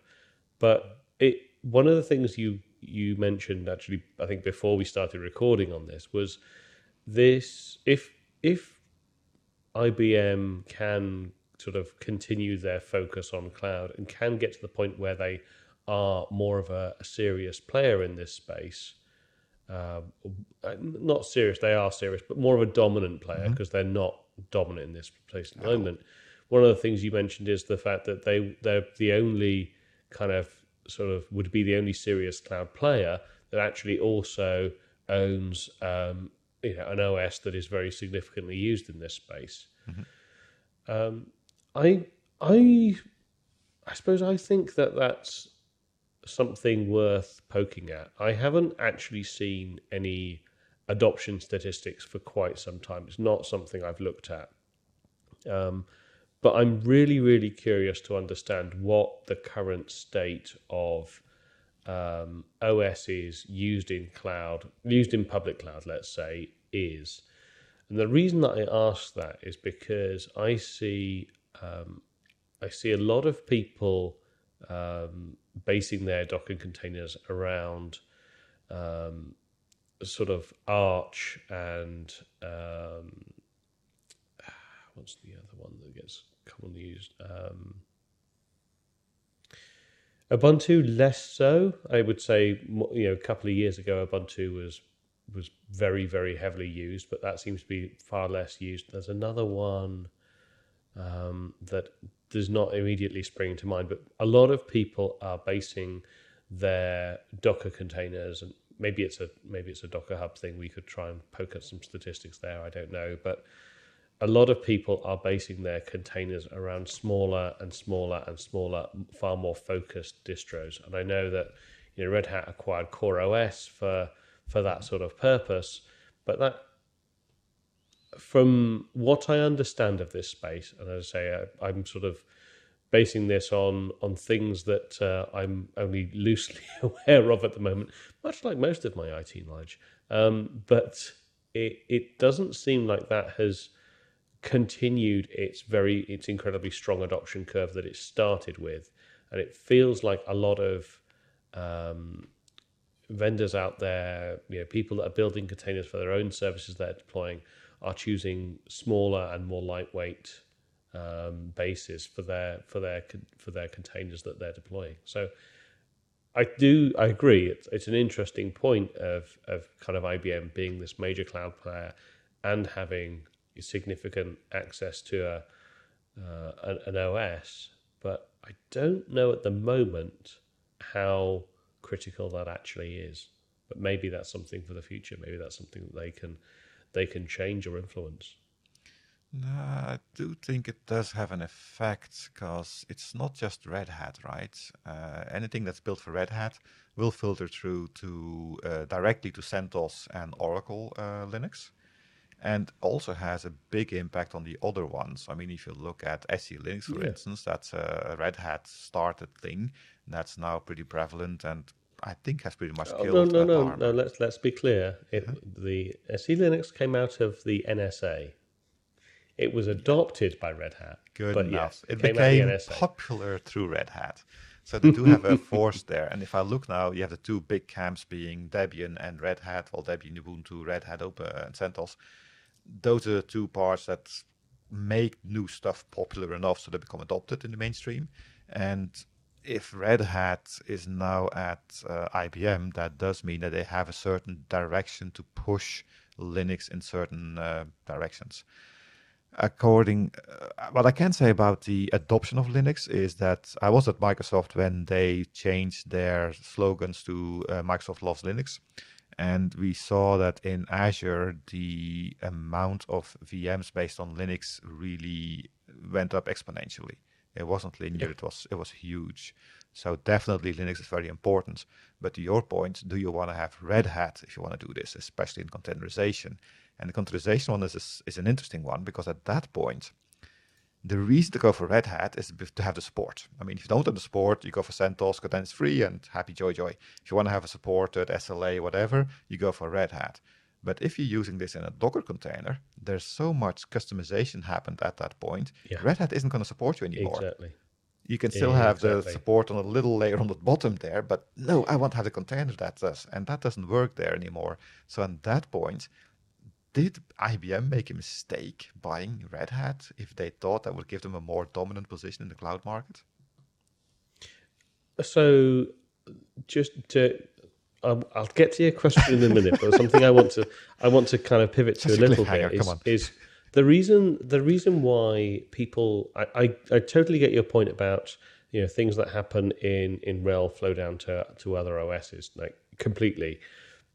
But 0.58 1.00
it 1.18 1.36
one 1.62 1.86
of 1.86 1.96
the 1.96 2.02
things 2.02 2.38
you 2.38 2.60
you 2.80 3.16
mentioned 3.16 3.68
actually, 3.68 4.02
I 4.20 4.26
think 4.26 4.44
before 4.44 4.76
we 4.76 4.84
started 4.84 5.20
recording 5.20 5.72
on 5.72 5.86
this 5.86 6.12
was 6.12 6.38
this 7.06 7.78
if 7.86 8.10
if 8.42 8.78
IBM 9.74 10.66
can 10.68 11.32
sort 11.62 11.76
of 11.76 11.98
continue 12.00 12.58
their 12.58 12.80
focus 12.80 13.32
on 13.32 13.50
cloud 13.50 13.92
and 13.96 14.08
can 14.08 14.38
get 14.38 14.52
to 14.52 14.60
the 14.60 14.68
point 14.68 14.98
where 14.98 15.14
they 15.14 15.40
are 15.88 16.26
more 16.30 16.58
of 16.58 16.70
a, 16.70 16.94
a 17.00 17.04
serious 17.04 17.60
player 17.60 18.02
in 18.02 18.16
this 18.16 18.32
space, 18.32 18.94
uh, 19.68 20.00
not 20.80 21.24
serious, 21.24 21.58
they 21.58 21.74
are 21.74 21.90
serious, 21.90 22.22
but 22.26 22.38
more 22.38 22.54
of 22.54 22.62
a 22.62 22.66
dominant 22.66 23.20
player 23.20 23.48
because 23.48 23.68
mm-hmm. 23.68 23.78
they're 23.78 23.84
not 23.84 24.20
dominant 24.50 24.88
in 24.88 24.92
this 24.92 25.10
place 25.28 25.52
at 25.52 25.62
the 25.62 25.68
moment. 25.68 26.00
One 26.48 26.62
of 26.62 26.68
the 26.68 26.76
things 26.76 27.02
you 27.02 27.10
mentioned 27.10 27.48
is 27.48 27.64
the 27.64 27.78
fact 27.78 28.04
that 28.04 28.24
they 28.24 28.56
they're 28.62 28.84
the 28.98 29.12
only 29.12 29.72
kind 30.10 30.30
of 30.30 30.50
sort 30.88 31.08
of 31.08 31.24
would 31.32 31.50
be 31.50 31.62
the 31.62 31.76
only 31.76 31.92
serious 31.92 32.40
cloud 32.40 32.74
player 32.74 33.18
that 33.50 33.60
actually 33.60 33.98
also 33.98 34.70
owns 35.08 35.70
um, 35.80 36.30
you 36.62 36.76
know 36.76 36.88
an 36.88 37.00
OS 37.00 37.38
that 37.40 37.54
is 37.54 37.66
very 37.66 37.90
significantly 37.90 38.56
used 38.56 38.90
in 38.90 38.98
this 38.98 39.14
space. 39.14 39.66
Mm-hmm. 39.88 40.02
Um, 40.92 41.26
I 41.74 42.06
I 42.40 42.96
I 43.86 43.94
suppose 43.94 44.22
I 44.22 44.36
think 44.36 44.74
that 44.74 44.94
that's 44.94 45.48
something 46.26 46.88
worth 46.88 47.40
poking 47.48 47.90
at. 47.90 48.10
I 48.18 48.32
haven't 48.32 48.74
actually 48.78 49.24
seen 49.24 49.80
any 49.90 50.42
adoption 50.88 51.40
statistics 51.40 52.04
for 52.04 52.18
quite 52.18 52.58
some 52.58 52.78
time. 52.78 53.04
It's 53.06 53.18
not 53.18 53.46
something 53.46 53.82
I've 53.82 54.00
looked 54.00 54.30
at. 54.30 54.50
Um, 55.50 55.84
but 56.42 56.54
I'm 56.56 56.80
really, 56.80 57.20
really 57.20 57.50
curious 57.50 58.00
to 58.02 58.16
understand 58.16 58.74
what 58.74 59.26
the 59.26 59.36
current 59.36 59.90
state 59.90 60.54
of 60.70 61.22
um, 61.86 62.44
OS 62.60 63.08
is 63.08 63.46
used 63.48 63.90
in 63.90 64.08
cloud, 64.14 64.68
used 64.84 65.14
in 65.14 65.24
public 65.24 65.60
cloud, 65.60 65.86
let's 65.86 66.08
say, 66.08 66.50
is. 66.72 67.22
And 67.88 67.98
the 67.98 68.08
reason 68.08 68.40
that 68.40 68.58
I 68.58 68.66
ask 68.88 69.14
that 69.14 69.38
is 69.42 69.56
because 69.56 70.28
I 70.36 70.56
see 70.56 71.28
um, 71.60 72.02
I 72.62 72.68
see 72.68 72.92
a 72.92 72.98
lot 72.98 73.26
of 73.26 73.46
people 73.46 74.16
um, 74.68 75.36
basing 75.64 76.04
their 76.04 76.24
Docker 76.24 76.54
containers 76.54 77.16
around 77.28 77.98
um, 78.70 79.34
sort 80.02 80.30
of 80.30 80.52
Arch 80.66 81.38
and 81.50 82.12
um, 82.42 83.24
what's 84.94 85.16
the 85.16 85.32
other 85.32 85.56
one 85.56 85.74
that 85.82 85.94
gets 85.94 86.22
commonly 86.44 86.80
used? 86.82 87.14
Um, 87.20 87.74
Ubuntu 90.30 90.96
less 90.96 91.22
so. 91.22 91.74
I 91.90 92.00
would 92.00 92.20
say, 92.20 92.60
you 92.68 93.04
know, 93.04 93.12
a 93.12 93.16
couple 93.16 93.50
of 93.50 93.56
years 93.56 93.78
ago, 93.78 94.06
Ubuntu 94.06 94.54
was 94.54 94.80
was 95.34 95.50
very 95.70 96.06
very 96.06 96.36
heavily 96.36 96.68
used, 96.68 97.10
but 97.10 97.20
that 97.22 97.38
seems 97.38 97.62
to 97.62 97.68
be 97.68 97.92
far 97.98 98.28
less 98.28 98.60
used. 98.60 98.92
There's 98.92 99.08
another 99.08 99.44
one 99.44 100.08
um, 100.98 101.54
that 101.62 101.88
does 102.30 102.48
not 102.48 102.74
immediately 102.74 103.22
spring 103.22 103.56
to 103.56 103.66
mind, 103.66 103.88
but 103.88 104.02
a 104.20 104.26
lot 104.26 104.50
of 104.50 104.66
people 104.66 105.16
are 105.20 105.38
basing 105.38 106.02
their 106.50 107.18
Docker 107.40 107.70
containers, 107.70 108.42
and 108.42 108.52
maybe 108.78 109.02
it's 109.02 109.20
a 109.20 109.28
maybe 109.48 109.70
it's 109.70 109.84
a 109.84 109.88
Docker 109.88 110.16
Hub 110.16 110.38
thing. 110.38 110.58
We 110.58 110.68
could 110.68 110.86
try 110.86 111.08
and 111.08 111.20
poke 111.32 111.56
at 111.56 111.64
some 111.64 111.82
statistics 111.82 112.38
there. 112.38 112.62
I 112.62 112.70
don't 112.70 112.92
know, 112.92 113.16
but 113.22 113.44
a 114.20 114.26
lot 114.26 114.50
of 114.50 114.62
people 114.62 115.02
are 115.04 115.20
basing 115.22 115.62
their 115.62 115.80
containers 115.80 116.46
around 116.52 116.88
smaller 116.88 117.54
and 117.60 117.72
smaller 117.72 118.22
and 118.26 118.38
smaller, 118.38 118.86
far 119.18 119.36
more 119.36 119.56
focused 119.56 120.24
distros. 120.24 120.84
And 120.86 120.94
I 120.94 121.02
know 121.02 121.28
that 121.30 121.48
you 121.96 122.04
know 122.04 122.10
Red 122.10 122.26
Hat 122.26 122.44
acquired 122.46 122.90
CoreOS 122.90 123.68
for 123.68 124.08
for 124.48 124.62
that 124.62 124.84
sort 124.84 125.02
of 125.02 125.16
purpose, 125.16 125.82
but 126.24 126.38
that 126.38 126.56
from 128.18 128.88
what 128.92 129.30
I 129.30 129.38
understand 129.38 130.00
of 130.00 130.12
this 130.12 130.28
space, 130.28 130.74
and 130.78 130.88
as 130.88 131.08
I 131.08 131.18
say, 131.18 131.44
I, 131.62 131.68
am 131.68 131.86
sort 131.86 132.04
of 132.04 132.22
basing 132.90 133.28
this 133.28 133.52
on 133.52 133.90
on 134.02 134.16
things 134.16 134.64
that 134.64 135.00
uh, 135.00 135.36
I'm 135.36 135.68
only 135.76 136.10
loosely 136.14 136.62
aware 136.82 137.30
of 137.30 137.44
at 137.44 137.54
the 137.54 137.60
moment, 137.60 137.90
much 138.22 138.44
like 138.44 138.58
most 138.58 138.84
of 138.84 138.96
my 138.96 139.08
IT 139.18 139.46
knowledge. 139.46 139.80
Um, 140.10 140.62
but 140.66 141.12
it 141.54 141.78
it 141.88 142.18
doesn't 142.18 142.54
seem 142.54 142.86
like 142.86 143.08
that 143.08 143.30
has 143.38 143.70
continued 144.42 145.28
its 145.30 145.62
very 145.62 146.00
its 146.02 146.28
incredibly 146.28 146.70
strong 146.70 147.02
adoption 147.02 147.44
curve 147.44 147.72
that 147.74 147.86
it 147.86 147.96
started 147.96 148.58
with, 148.58 148.90
and 149.30 149.40
it 149.40 149.54
feels 149.54 150.02
like 150.02 150.22
a 150.26 150.34
lot 150.34 150.58
of 150.58 150.98
um, 151.54 152.26
vendors 153.10 153.54
out 153.54 153.78
there, 153.78 154.40
you 154.48 154.58
know, 154.58 154.64
people 154.64 154.96
that 154.98 155.06
are 155.06 155.10
building 155.10 155.46
containers 155.46 155.86
for 155.86 155.98
their 155.98 156.12
own 156.12 156.30
services 156.30 156.76
they're 156.76 156.94
deploying, 156.94 157.40
are 157.82 157.94
choosing 157.94 158.58
smaller 158.68 159.30
and 159.32 159.46
more 159.46 159.62
lightweight 159.62 160.40
um, 160.94 161.52
bases 161.56 162.06
for 162.06 162.22
their 162.22 162.60
for 162.66 162.80
their 162.80 163.02
for 163.38 163.50
their 163.50 163.68
containers 163.68 164.22
that 164.22 164.38
they're 164.38 164.52
deploying. 164.52 164.96
So. 165.04 165.28
I 166.34 166.46
do. 166.58 166.94
I 166.98 167.08
agree. 167.08 167.48
It's, 167.48 167.68
it's 167.72 167.88
an 167.88 167.94
interesting 167.94 168.52
point 168.52 168.90
of 168.96 169.36
of 169.48 169.68
kind 169.80 169.98
of 169.98 170.04
IBM 170.04 170.54
being 170.54 170.80
this 170.80 170.98
major 170.98 171.24
cloud 171.24 171.58
player 171.58 171.92
and 172.42 172.66
having 172.66 173.20
significant 173.60 174.38
access 174.52 175.02
to 175.02 175.26
a 175.26 175.42
uh, 176.20 176.52
an, 176.64 176.78
an, 176.86 176.96
OS, 176.96 177.70
but 178.00 178.28
I 178.44 178.50
don't 178.70 179.08
know 179.10 179.32
at 179.32 179.42
the 179.42 179.50
moment 179.50 180.38
how 180.80 181.44
critical 181.80 182.28
that 182.30 182.48
actually 182.48 182.96
is. 182.96 183.28
But 183.68 183.80
maybe 183.80 184.10
that's 184.10 184.30
something 184.30 184.62
for 184.62 184.74
the 184.74 184.82
future. 184.82 185.16
Maybe 185.18 185.38
that's 185.38 185.56
something 185.56 185.82
that 185.82 185.98
they 185.98 186.10
can 186.10 186.36
they 186.92 187.06
can 187.06 187.26
change 187.26 187.66
or 187.66 187.78
influence. 187.78 188.36
No, 189.32 189.48
I 189.48 189.98
do 190.14 190.34
think 190.34 190.68
it 190.68 190.84
does 190.84 191.12
have 191.12 191.32
an 191.32 191.40
effect 191.40 192.30
because 192.32 192.84
it's 192.90 193.14
not 193.14 193.34
just 193.34 193.64
Red 193.64 193.88
Hat, 193.88 194.18
right? 194.24 194.58
Uh, 194.84 195.24
anything 195.30 195.64
that's 195.64 195.80
built 195.80 196.00
for 196.00 196.12
Red 196.12 196.28
Hat 196.28 196.58
will 196.96 197.10
filter 197.10 197.48
through 197.48 197.88
to 197.94 198.58
uh, 198.62 198.84
directly 198.84 199.30
to 199.30 199.40
CentOS 199.40 200.06
and 200.12 200.34
Oracle 200.38 200.92
uh, 200.98 201.24
Linux 201.24 201.70
and 202.42 202.72
also 202.80 203.14
has 203.14 203.44
a 203.44 203.50
big 203.70 203.92
impact 203.92 204.34
on 204.34 204.42
the 204.42 204.58
other 204.62 204.84
ones. 204.84 205.26
I 205.30 205.34
mean, 205.34 205.50
if 205.50 205.66
you 205.66 205.72
look 205.72 206.02
at 206.04 206.26
SE 206.28 206.58
Linux, 206.58 206.84
for 206.84 207.00
yeah. 207.00 207.08
instance, 207.08 207.42
that's 207.42 207.72
a 207.72 208.16
Red 208.18 208.36
Hat 208.36 208.66
started 208.66 209.34
thing 209.38 209.72
that's 210.08 210.36
now 210.36 210.58
pretty 210.58 210.82
prevalent 210.82 211.44
and 211.44 211.72
I 212.02 212.14
think 212.14 212.42
has 212.42 212.54
pretty 212.54 212.74
much 212.76 212.90
oh, 212.92 213.02
killed. 213.02 213.32
No, 213.32 213.44
no, 213.44 213.68
no, 213.68 213.74
no. 213.76 213.90
Let's 213.90 214.18
let's 214.20 214.38
be 214.38 214.50
clear. 214.50 214.98
It, 215.12 215.24
uh-huh. 215.28 215.36
The 215.58 215.94
SE 216.14 216.34
Linux 216.36 216.74
came 216.74 216.94
out 216.94 217.20
of 217.20 217.42
the 217.44 217.64
NSA. 217.68 218.32
It 219.38 219.54
was 219.54 219.66
adopted 219.66 220.38
by 220.40 220.52
Red 220.52 220.74
Hat. 220.74 220.98
Good 221.14 221.36
enough. 221.36 221.52
Yes, 221.52 221.84
it, 221.88 222.04
it 222.04 222.14
became 222.14 222.58
popular 222.70 223.38
through 223.38 223.68
Red 223.68 223.90
Hat. 223.90 224.22
So 224.64 224.78
they 224.78 224.92
do 224.92 225.04
have 225.04 225.24
a 225.24 225.36
force 225.52 225.82
there. 225.82 226.06
And 226.12 226.22
if 226.22 226.34
I 226.34 226.40
look 226.42 226.68
now, 226.68 226.92
you 226.92 227.00
have 227.00 227.10
the 227.10 227.16
two 227.16 227.40
big 227.40 227.66
camps 227.66 228.04
being 228.04 228.48
Debian 228.48 228.96
and 229.00 229.20
Red 229.20 229.40
Hat. 229.40 229.70
Well, 229.72 229.82
Debian, 229.82 230.16
Ubuntu, 230.16 230.64
Red 230.64 230.84
Hat, 230.84 231.02
Open, 231.02 231.26
and 231.26 231.54
CentOS 231.54 231.96
those 232.66 233.06
are 233.06 233.14
the 233.14 233.22
two 233.22 233.48
parts 233.48 233.86
that 233.86 234.08
make 234.70 235.18
new 235.24 235.46
stuff 235.48 235.84
popular 235.90 236.34
enough 236.34 236.58
so 236.58 236.70
they 236.70 236.78
become 236.78 237.00
adopted 237.00 237.44
in 237.44 237.50
the 237.50 237.56
mainstream. 237.56 238.08
And 238.48 238.90
if 239.44 239.74
Red 239.74 240.00
Hat 240.00 240.58
is 240.66 240.86
now 240.86 241.28
at 241.34 241.82
uh, 241.88 242.08
IBM, 242.14 242.74
that 242.74 242.98
does 242.98 243.24
mean 243.24 243.40
that 243.40 243.52
they 243.52 243.64
have 243.64 243.88
a 243.88 243.92
certain 243.92 244.44
direction 244.48 245.10
to 245.12 245.22
push 245.34 245.84
Linux 246.18 246.70
in 246.70 246.80
certain 246.80 247.38
uh, 247.38 247.64
directions. 247.86 248.44
According, 249.38 250.12
uh, 250.28 250.68
what 250.72 250.84
I 250.84 250.90
can 250.90 251.12
say 251.12 251.30
about 251.30 251.62
the 251.62 251.88
adoption 251.92 252.38
of 252.38 252.48
Linux 252.48 252.88
is 252.88 253.14
that 253.14 253.54
I 253.62 253.70
was 253.70 253.88
at 253.88 253.98
Microsoft 253.98 254.54
when 254.54 254.84
they 254.84 255.24
changed 255.32 255.90
their 255.90 256.34
slogans 256.34 257.02
to 257.04 257.44
uh, 257.48 257.62
Microsoft 257.62 258.02
loves 258.02 258.22
Linux, 258.22 258.60
and 259.18 259.54
we 259.54 259.72
saw 259.72 260.18
that 260.18 260.40
in 260.44 260.66
Azure, 260.70 261.36
the 261.50 262.14
amount 262.22 262.84
of 262.88 263.16
VMs 263.24 263.72
based 263.72 264.00
on 264.00 264.16
Linux 264.16 264.60
really 264.62 265.50
went 265.90 266.12
up 266.12 266.26
exponentially. 266.26 266.96
It 267.34 267.46
wasn't 267.46 267.80
linear; 267.80 268.06
yeah. 268.06 268.12
it 268.12 268.22
was 268.22 268.46
it 268.50 268.56
was 268.56 268.70
huge. 268.70 269.34
So 269.72 269.96
definitely 269.96 270.52
Linux 270.52 270.80
is 270.80 270.86
very 270.86 271.08
important. 271.08 271.64
But 272.00 272.14
to 272.14 272.20
your 272.20 272.42
point, 272.42 272.86
do 272.86 272.96
you 272.96 273.10
want 273.10 273.30
to 273.30 273.36
have 273.36 273.56
Red 273.62 273.86
Hat 273.86 274.22
if 274.22 274.36
you 274.36 274.42
want 274.42 274.58
to 274.58 274.66
do 274.66 274.74
this, 274.74 274.94
especially 274.94 275.42
in 275.42 275.48
containerization? 275.48 276.36
And 276.78 276.88
the 276.88 276.92
containerization 276.92 277.50
one 277.50 277.62
is, 277.62 277.74
is, 277.74 278.02
is 278.06 278.18
an 278.18 278.26
interesting 278.26 278.62
one 278.62 278.84
because 278.84 279.08
at 279.08 279.24
that 279.24 279.52
point, 279.52 279.92
the 280.84 280.98
reason 280.98 281.32
to 281.32 281.38
go 281.38 281.52
for 281.52 281.66
Red 281.66 281.86
Hat 281.86 282.16
is 282.18 282.32
to 282.56 282.62
have 282.62 282.74
the 282.74 282.80
support. 282.80 283.28
I 283.40 283.44
mean, 283.44 283.56
if 283.56 283.64
you 283.64 283.68
don't 283.68 283.86
have 283.86 283.94
the 283.94 284.00
support, 284.00 284.44
you 284.44 284.50
go 284.50 284.62
for 284.62 284.72
CentOS, 284.72 285.16
because 285.16 285.30
then 285.30 285.42
it's 285.42 285.52
free 285.52 285.82
and 285.82 286.00
happy 286.12 286.32
joy 286.32 286.52
joy. 286.52 286.76
If 287.02 287.10
you 287.10 287.16
want 287.16 287.28
to 287.28 287.32
have 287.32 287.44
a 287.44 287.48
supported 287.48 288.08
SLA, 288.08 288.60
whatever, 288.60 289.06
you 289.28 289.38
go 289.38 289.52
for 289.52 289.70
Red 289.70 289.92
Hat. 289.92 290.20
But 290.64 290.80
if 290.80 290.98
you're 290.98 291.18
using 291.20 291.38
this 291.38 291.54
in 291.54 291.64
a 291.64 291.70
Docker 291.70 292.02
container, 292.02 292.58
there's 292.80 293.04
so 293.04 293.34
much 293.34 293.68
customization 293.70 294.44
happened 294.44 294.80
at 294.82 294.96
that 294.98 295.18
point. 295.18 295.52
Yeah. 295.70 295.78
Red 295.82 295.98
Hat 295.98 296.12
isn't 296.12 296.28
going 296.28 296.42
to 296.42 296.48
support 296.48 296.80
you 296.80 296.86
anymore. 296.86 297.16
Exactly. 297.16 297.52
You 298.06 298.18
can 298.18 298.30
still 298.30 298.50
yeah, 298.50 298.58
have 298.58 298.76
exactly. 298.76 299.02
the 299.02 299.10
support 299.10 299.50
on 299.50 299.56
a 299.56 299.62
little 299.62 299.96
layer 299.96 300.18
on 300.18 300.26
the 300.26 300.34
bottom 300.34 300.74
there, 300.76 301.02
but 301.02 301.28
no, 301.36 301.64
I 301.64 301.76
want 301.76 301.92
to 301.92 301.96
have 301.96 302.04
the 302.04 302.10
container 302.10 302.52
that 302.52 302.76
does, 302.76 303.06
and 303.12 303.26
that 303.26 303.40
doesn't 303.40 303.68
work 303.68 303.94
there 303.94 304.14
anymore. 304.14 304.58
So 304.88 305.02
at 305.02 305.22
that 305.22 305.50
point, 305.50 305.88
did 306.72 306.98
IBM 307.20 307.68
make 307.70 307.90
a 307.90 307.94
mistake 307.94 308.70
buying 308.80 309.24
Red 309.30 309.50
Hat 309.50 309.90
if 309.98 310.16
they 310.16 310.30
thought 310.30 310.62
that 310.64 310.74
would 310.74 310.88
give 310.88 311.02
them 311.02 311.14
a 311.14 311.20
more 311.20 311.46
dominant 311.52 311.88
position 311.88 312.22
in 312.22 312.28
the 312.28 312.34
cloud 312.34 312.64
market? 312.64 313.02
So, 315.00 315.66
just 316.48 316.72
to, 316.88 317.18
um, 317.84 318.04
I'll 318.14 318.26
get 318.26 318.52
to 318.52 318.62
your 318.62 318.72
question 318.72 319.14
in 319.14 319.30
a 319.30 319.34
minute, 319.34 319.58
but 319.60 319.74
something 319.74 320.04
I 320.04 320.10
want 320.10 320.30
to 320.32 320.46
I 320.80 320.88
want 320.88 321.08
to 321.08 321.18
kind 321.18 321.42
of 321.42 321.52
pivot 321.52 321.80
to 321.80 321.94
a 321.94 321.96
little 321.96 322.24
bit 322.24 322.52
is, 322.52 322.74
is, 322.84 323.10
the 323.52 323.64
reason 323.64 324.18
the 324.20 324.40
reason 324.40 324.82
why 324.82 325.42
people 325.50 326.10
I, 326.16 326.26
I, 326.34 326.42
I 326.70 326.78
totally 326.78 327.18
get 327.18 327.32
your 327.32 327.42
point 327.42 327.68
about 327.68 328.16
you 328.50 328.60
know 328.60 328.68
things 328.68 328.96
that 328.96 329.10
happen 329.10 329.52
in 329.62 329.98
in 330.02 330.22
RHEL 330.22 330.56
flow 330.56 330.74
down 330.74 330.98
to 330.98 331.26
to 331.38 331.56
other 331.56 331.78
OSs 331.78 332.30
like 332.36 332.56
completely, 332.78 333.40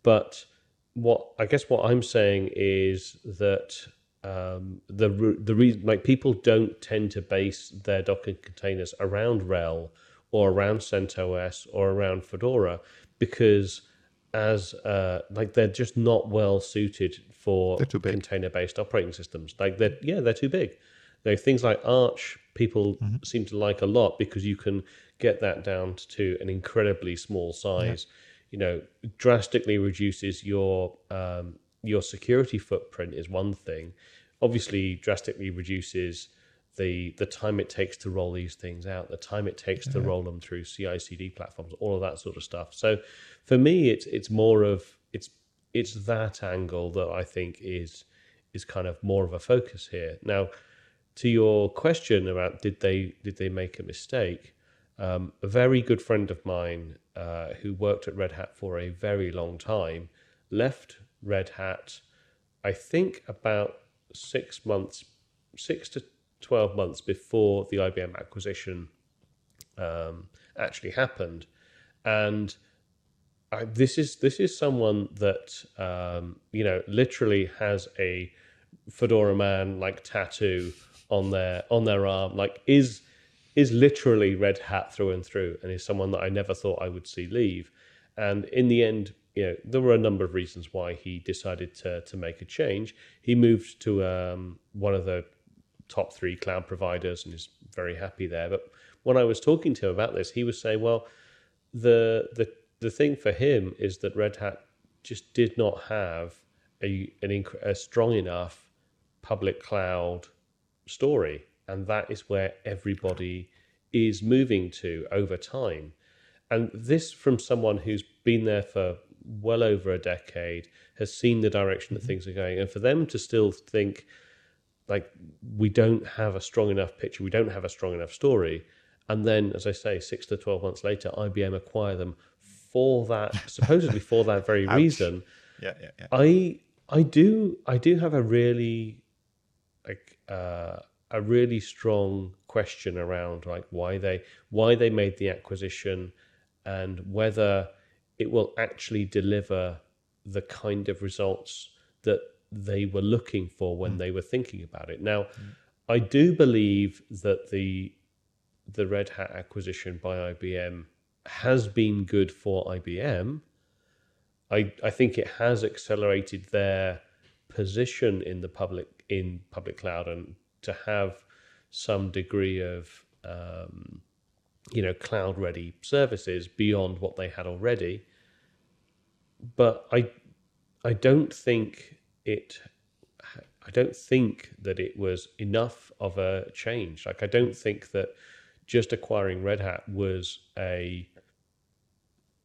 but 0.03 0.45
what 0.93 1.29
I 1.39 1.45
guess 1.45 1.69
what 1.69 1.89
I'm 1.89 2.03
saying 2.03 2.49
is 2.55 3.17
that 3.23 3.75
um, 4.23 4.81
the 4.87 5.37
the 5.39 5.55
reason 5.55 5.83
like 5.85 6.03
people 6.03 6.33
don't 6.33 6.79
tend 6.81 7.11
to 7.11 7.21
base 7.21 7.69
their 7.69 8.01
Docker 8.01 8.33
containers 8.33 8.93
around 8.99 9.43
RHEL 9.43 9.89
or 10.31 10.49
around 10.49 10.79
CentOS 10.79 11.67
or 11.71 11.91
around 11.91 12.25
Fedora 12.25 12.79
because 13.19 13.81
as 14.33 14.73
uh, 14.73 15.21
like 15.31 15.53
they're 15.53 15.67
just 15.67 15.97
not 15.97 16.29
well 16.29 16.59
suited 16.59 17.15
for 17.31 17.77
container 17.77 18.49
based 18.49 18.77
operating 18.77 19.13
systems. 19.13 19.55
Like 19.59 19.77
they're 19.77 19.97
yeah 20.01 20.19
they're 20.19 20.33
too 20.33 20.49
big. 20.49 20.71
Like 21.25 21.39
things 21.39 21.63
like 21.63 21.81
Arch, 21.83 22.37
people 22.53 22.95
mm-hmm. 22.95 23.17
seem 23.23 23.45
to 23.45 23.57
like 23.57 23.81
a 23.81 23.85
lot 23.85 24.17
because 24.19 24.45
you 24.45 24.55
can 24.55 24.83
get 25.19 25.41
that 25.41 25.63
down 25.63 25.95
to 26.09 26.37
an 26.39 26.49
incredibly 26.49 27.15
small 27.15 27.53
size. 27.53 28.05
Yeah 28.07 28.13
you 28.51 28.59
know, 28.59 28.81
drastically 29.17 29.77
reduces 29.77 30.43
your 30.43 30.97
um, 31.11 31.55
your 31.83 32.01
security 32.01 32.57
footprint 32.57 33.13
is 33.13 33.29
one 33.29 33.53
thing. 33.53 33.93
Obviously, 34.41 34.95
drastically 34.95 35.49
reduces 35.49 36.29
the 36.77 37.13
the 37.17 37.25
time 37.25 37.59
it 37.59 37.69
takes 37.69 37.97
to 37.97 38.09
roll 38.09 38.31
these 38.31 38.55
things 38.55 38.85
out, 38.85 39.09
the 39.09 39.17
time 39.17 39.47
it 39.47 39.57
takes 39.57 39.87
to 39.87 40.01
roll 40.01 40.23
them 40.23 40.39
through 40.39 40.63
CI/CD 40.63 41.29
platforms, 41.29 41.73
all 41.79 41.95
of 41.95 42.01
that 42.01 42.19
sort 42.19 42.37
of 42.37 42.43
stuff. 42.43 42.73
So, 42.73 42.97
for 43.45 43.57
me, 43.57 43.89
it's 43.89 44.05
it's 44.05 44.29
more 44.29 44.63
of 44.63 44.97
it's 45.13 45.29
it's 45.73 45.93
that 46.05 46.43
angle 46.43 46.91
that 46.91 47.09
I 47.09 47.23
think 47.23 47.57
is 47.61 48.05
is 48.53 48.63
kind 48.65 48.87
of 48.87 49.01
more 49.03 49.25
of 49.25 49.33
a 49.33 49.39
focus 49.39 49.87
here. 49.87 50.17
Now, 50.23 50.49
to 51.15 51.29
your 51.29 51.69
question 51.69 52.27
about 52.27 52.61
did 52.61 52.79
they 52.79 53.15
did 53.23 53.37
they 53.37 53.49
make 53.49 53.79
a 53.79 53.83
mistake? 53.83 54.53
Um, 54.99 55.33
a 55.43 55.47
very 55.47 55.81
good 55.81 56.01
friend 56.01 56.31
of 56.31 56.43
mine 56.43 56.97
uh, 57.15 57.49
who 57.61 57.73
worked 57.73 58.07
at 58.07 58.15
Red 58.15 58.31
Hat 58.31 58.55
for 58.55 58.79
a 58.79 58.89
very 58.89 59.31
long 59.31 59.59
time 59.59 60.09
left 60.49 60.97
Red 61.21 61.49
Hat, 61.49 61.99
I 62.63 62.71
think 62.71 63.23
about 63.27 63.79
six 64.13 64.65
months, 64.65 65.05
six 65.57 65.89
to 65.89 66.03
12 66.41 66.75
months 66.75 67.01
before 67.01 67.67
the 67.69 67.77
IBM 67.77 68.15
acquisition 68.17 68.87
um, 69.77 70.27
actually 70.57 70.91
happened. 70.91 71.45
And 72.05 72.55
I, 73.51 73.65
this 73.65 73.97
is 73.97 74.17
this 74.17 74.39
is 74.39 74.57
someone 74.57 75.09
that 75.15 75.63
um, 75.77 76.37
you 76.51 76.63
know 76.63 76.81
literally 76.87 77.49
has 77.59 77.87
a 77.99 78.31
fedora 78.89 79.35
man 79.35 79.79
like 79.79 80.03
tattoo 80.03 80.73
on 81.09 81.31
their 81.31 81.63
on 81.69 81.85
their 81.85 82.05
arm, 82.07 82.35
like 82.35 82.61
is 82.67 83.01
is 83.55 83.71
literally 83.71 84.35
red 84.35 84.59
hat 84.59 84.93
through 84.93 85.11
and 85.11 85.25
through, 85.25 85.57
and 85.63 85.71
is 85.71 85.83
someone 85.83 86.11
that 86.11 86.19
I 86.19 86.29
never 86.29 86.53
thought 86.53 86.81
I 86.81 86.89
would 86.89 87.07
see 87.07 87.27
leave. 87.27 87.71
And 88.17 88.45
in 88.45 88.67
the 88.67 88.83
end, 88.83 89.13
you 89.35 89.43
know, 89.43 89.55
there 89.63 89.81
were 89.81 89.93
a 89.93 89.97
number 89.99 90.25
of 90.25 90.33
reasons 90.33 90.73
why 90.73 90.93
he 90.93 91.19
decided 91.19 91.73
to 91.75 92.01
to 92.01 92.17
make 92.17 92.41
a 92.41 92.45
change. 92.45 92.95
He 93.21 93.33
moved 93.33 93.81
to 93.81 94.03
um, 94.05 94.59
one 94.73 94.93
of 94.93 95.05
the 95.05 95.25
top 95.87 96.13
three 96.13 96.35
cloud 96.35 96.67
providers 96.67 97.25
and 97.25 97.33
is 97.33 97.49
very 97.73 97.95
happy 97.95 98.27
there. 98.27 98.49
But 98.49 98.61
when 99.03 99.17
I 99.17 99.23
was 99.23 99.39
talking 99.39 99.73
to 99.75 99.87
him 99.87 99.93
about 99.93 100.13
this, 100.13 100.31
he 100.31 100.43
was 100.43 100.59
saying, 100.59 100.81
well, 100.81 101.07
the 101.73 102.29
the 102.35 102.51
the 102.79 102.91
thing 102.91 103.15
for 103.15 103.31
him 103.31 103.73
is 103.79 103.97
that 103.99 104.15
Red 104.15 104.35
Hat 104.35 104.59
just 105.03 105.33
did 105.33 105.57
not 105.57 105.83
have 105.83 106.35
a 106.83 107.11
an 107.21 107.45
a 107.63 107.75
strong 107.75 108.13
enough 108.13 108.67
public 109.21 109.61
cloud 109.61 110.27
story, 110.87 111.45
and 111.67 111.87
that 111.87 112.09
is 112.09 112.29
where 112.29 112.53
everybody 112.65 113.49
is 113.93 114.21
moving 114.21 114.69
to 114.69 115.07
over 115.11 115.37
time. 115.37 115.93
And 116.49 116.69
this 116.73 117.11
from 117.11 117.39
someone 117.39 117.77
who's 117.77 118.03
been 118.23 118.45
there 118.45 118.63
for 118.63 118.97
well 119.41 119.63
over 119.63 119.91
a 119.91 119.97
decade, 119.97 120.69
has 120.97 121.13
seen 121.13 121.41
the 121.41 121.49
direction 121.49 121.93
that 121.93 122.01
mm-hmm. 122.01 122.07
things 122.07 122.27
are 122.27 122.33
going, 122.33 122.59
and 122.59 122.69
for 122.69 122.79
them 122.79 123.05
to 123.07 123.19
still 123.19 123.51
think 123.51 124.05
like 124.87 125.11
we 125.57 125.69
don't 125.69 126.05
have 126.07 126.35
a 126.35 126.41
strong 126.41 126.69
enough 126.69 126.97
picture, 126.97 127.23
we 127.23 127.29
don't 127.29 127.51
have 127.51 127.65
a 127.65 127.69
strong 127.69 127.93
enough 127.93 128.11
story, 128.11 128.65
and 129.09 129.25
then, 129.25 129.51
as 129.53 129.67
I 129.67 129.71
say, 129.71 129.99
six 129.99 130.25
to 130.27 130.37
twelve 130.37 130.63
months 130.63 130.83
later, 130.83 131.09
IBM 131.17 131.55
acquire 131.55 131.95
them 131.95 132.15
for 132.41 133.05
that 133.07 133.35
supposedly 133.49 133.99
for 133.99 134.23
that 134.25 134.45
very 134.45 134.67
reason. 134.67 135.23
Yeah, 135.61 135.73
yeah, 135.81 135.89
yeah. 135.99 136.07
I 136.11 136.59
I 136.89 137.03
do 137.03 137.57
I 137.65 137.77
do 137.77 137.97
have 137.99 138.13
a 138.13 138.21
really 138.21 139.01
like 139.87 140.19
uh, 140.29 140.79
a 141.11 141.21
really 141.21 141.59
strong 141.59 142.33
question 142.47 142.97
around 142.97 143.45
like 143.45 143.65
why 143.71 143.97
they 143.97 144.21
why 144.49 144.75
they 144.75 144.89
made 144.89 145.17
the 145.17 145.29
acquisition 145.29 146.11
and 146.65 146.99
whether 147.11 147.67
it 148.19 148.29
will 148.29 148.53
actually 148.57 149.05
deliver 149.05 149.79
the 150.25 150.41
kind 150.41 150.89
of 150.89 151.01
results 151.01 151.69
that 152.03 152.19
they 152.51 152.85
were 152.85 153.01
looking 153.01 153.47
for 153.47 153.77
when 153.77 153.95
mm. 153.95 153.97
they 153.97 154.11
were 154.11 154.21
thinking 154.21 154.63
about 154.63 154.89
it. 154.89 155.01
Now, 155.01 155.23
mm. 155.23 155.29
I 155.89 155.99
do 155.99 156.35
believe 156.35 157.01
that 157.09 157.49
the 157.49 157.93
the 158.73 158.85
Red 158.85 159.09
Hat 159.09 159.31
acquisition 159.31 159.99
by 160.03 160.33
IBM 160.33 160.85
has 161.25 161.67
been 161.67 162.03
good 162.03 162.31
for 162.31 162.65
IBM. 162.65 163.41
I 164.51 164.73
I 164.83 164.89
think 164.89 165.17
it 165.17 165.27
has 165.27 165.63
accelerated 165.63 166.45
their 166.51 167.01
position 167.49 168.21
in 168.23 168.41
the 168.41 168.49
public 168.49 168.87
in 169.09 169.39
public 169.51 169.77
cloud 169.77 170.07
and 170.07 170.35
to 170.61 170.75
have 170.85 171.23
some 171.71 172.11
degree 172.11 172.59
of 172.59 172.89
um, 173.23 174.01
you 174.71 174.81
know 174.81 174.93
cloud 174.93 175.37
ready 175.37 175.75
services 175.81 176.47
beyond 176.47 176.99
what 176.99 177.15
they 177.15 177.29
had 177.29 177.47
already. 177.47 178.03
But 179.55 179.87
I 179.91 180.09
I 180.83 180.93
don't 180.93 181.33
think 181.33 181.96
it 182.27 182.59
I 183.67 183.71
don't 183.71 183.95
think 183.95 184.51
that 184.61 184.79
it 184.79 184.97
was 184.97 185.27
enough 185.39 185.91
of 185.99 186.17
a 186.17 186.49
change. 186.53 187.05
Like 187.05 187.21
I 187.21 187.27
don't 187.27 187.55
think 187.55 187.91
that 187.91 188.09
just 188.65 188.93
acquiring 188.93 189.43
Red 189.43 189.59
Hat 189.59 189.83
was 189.89 190.39
a 190.57 191.07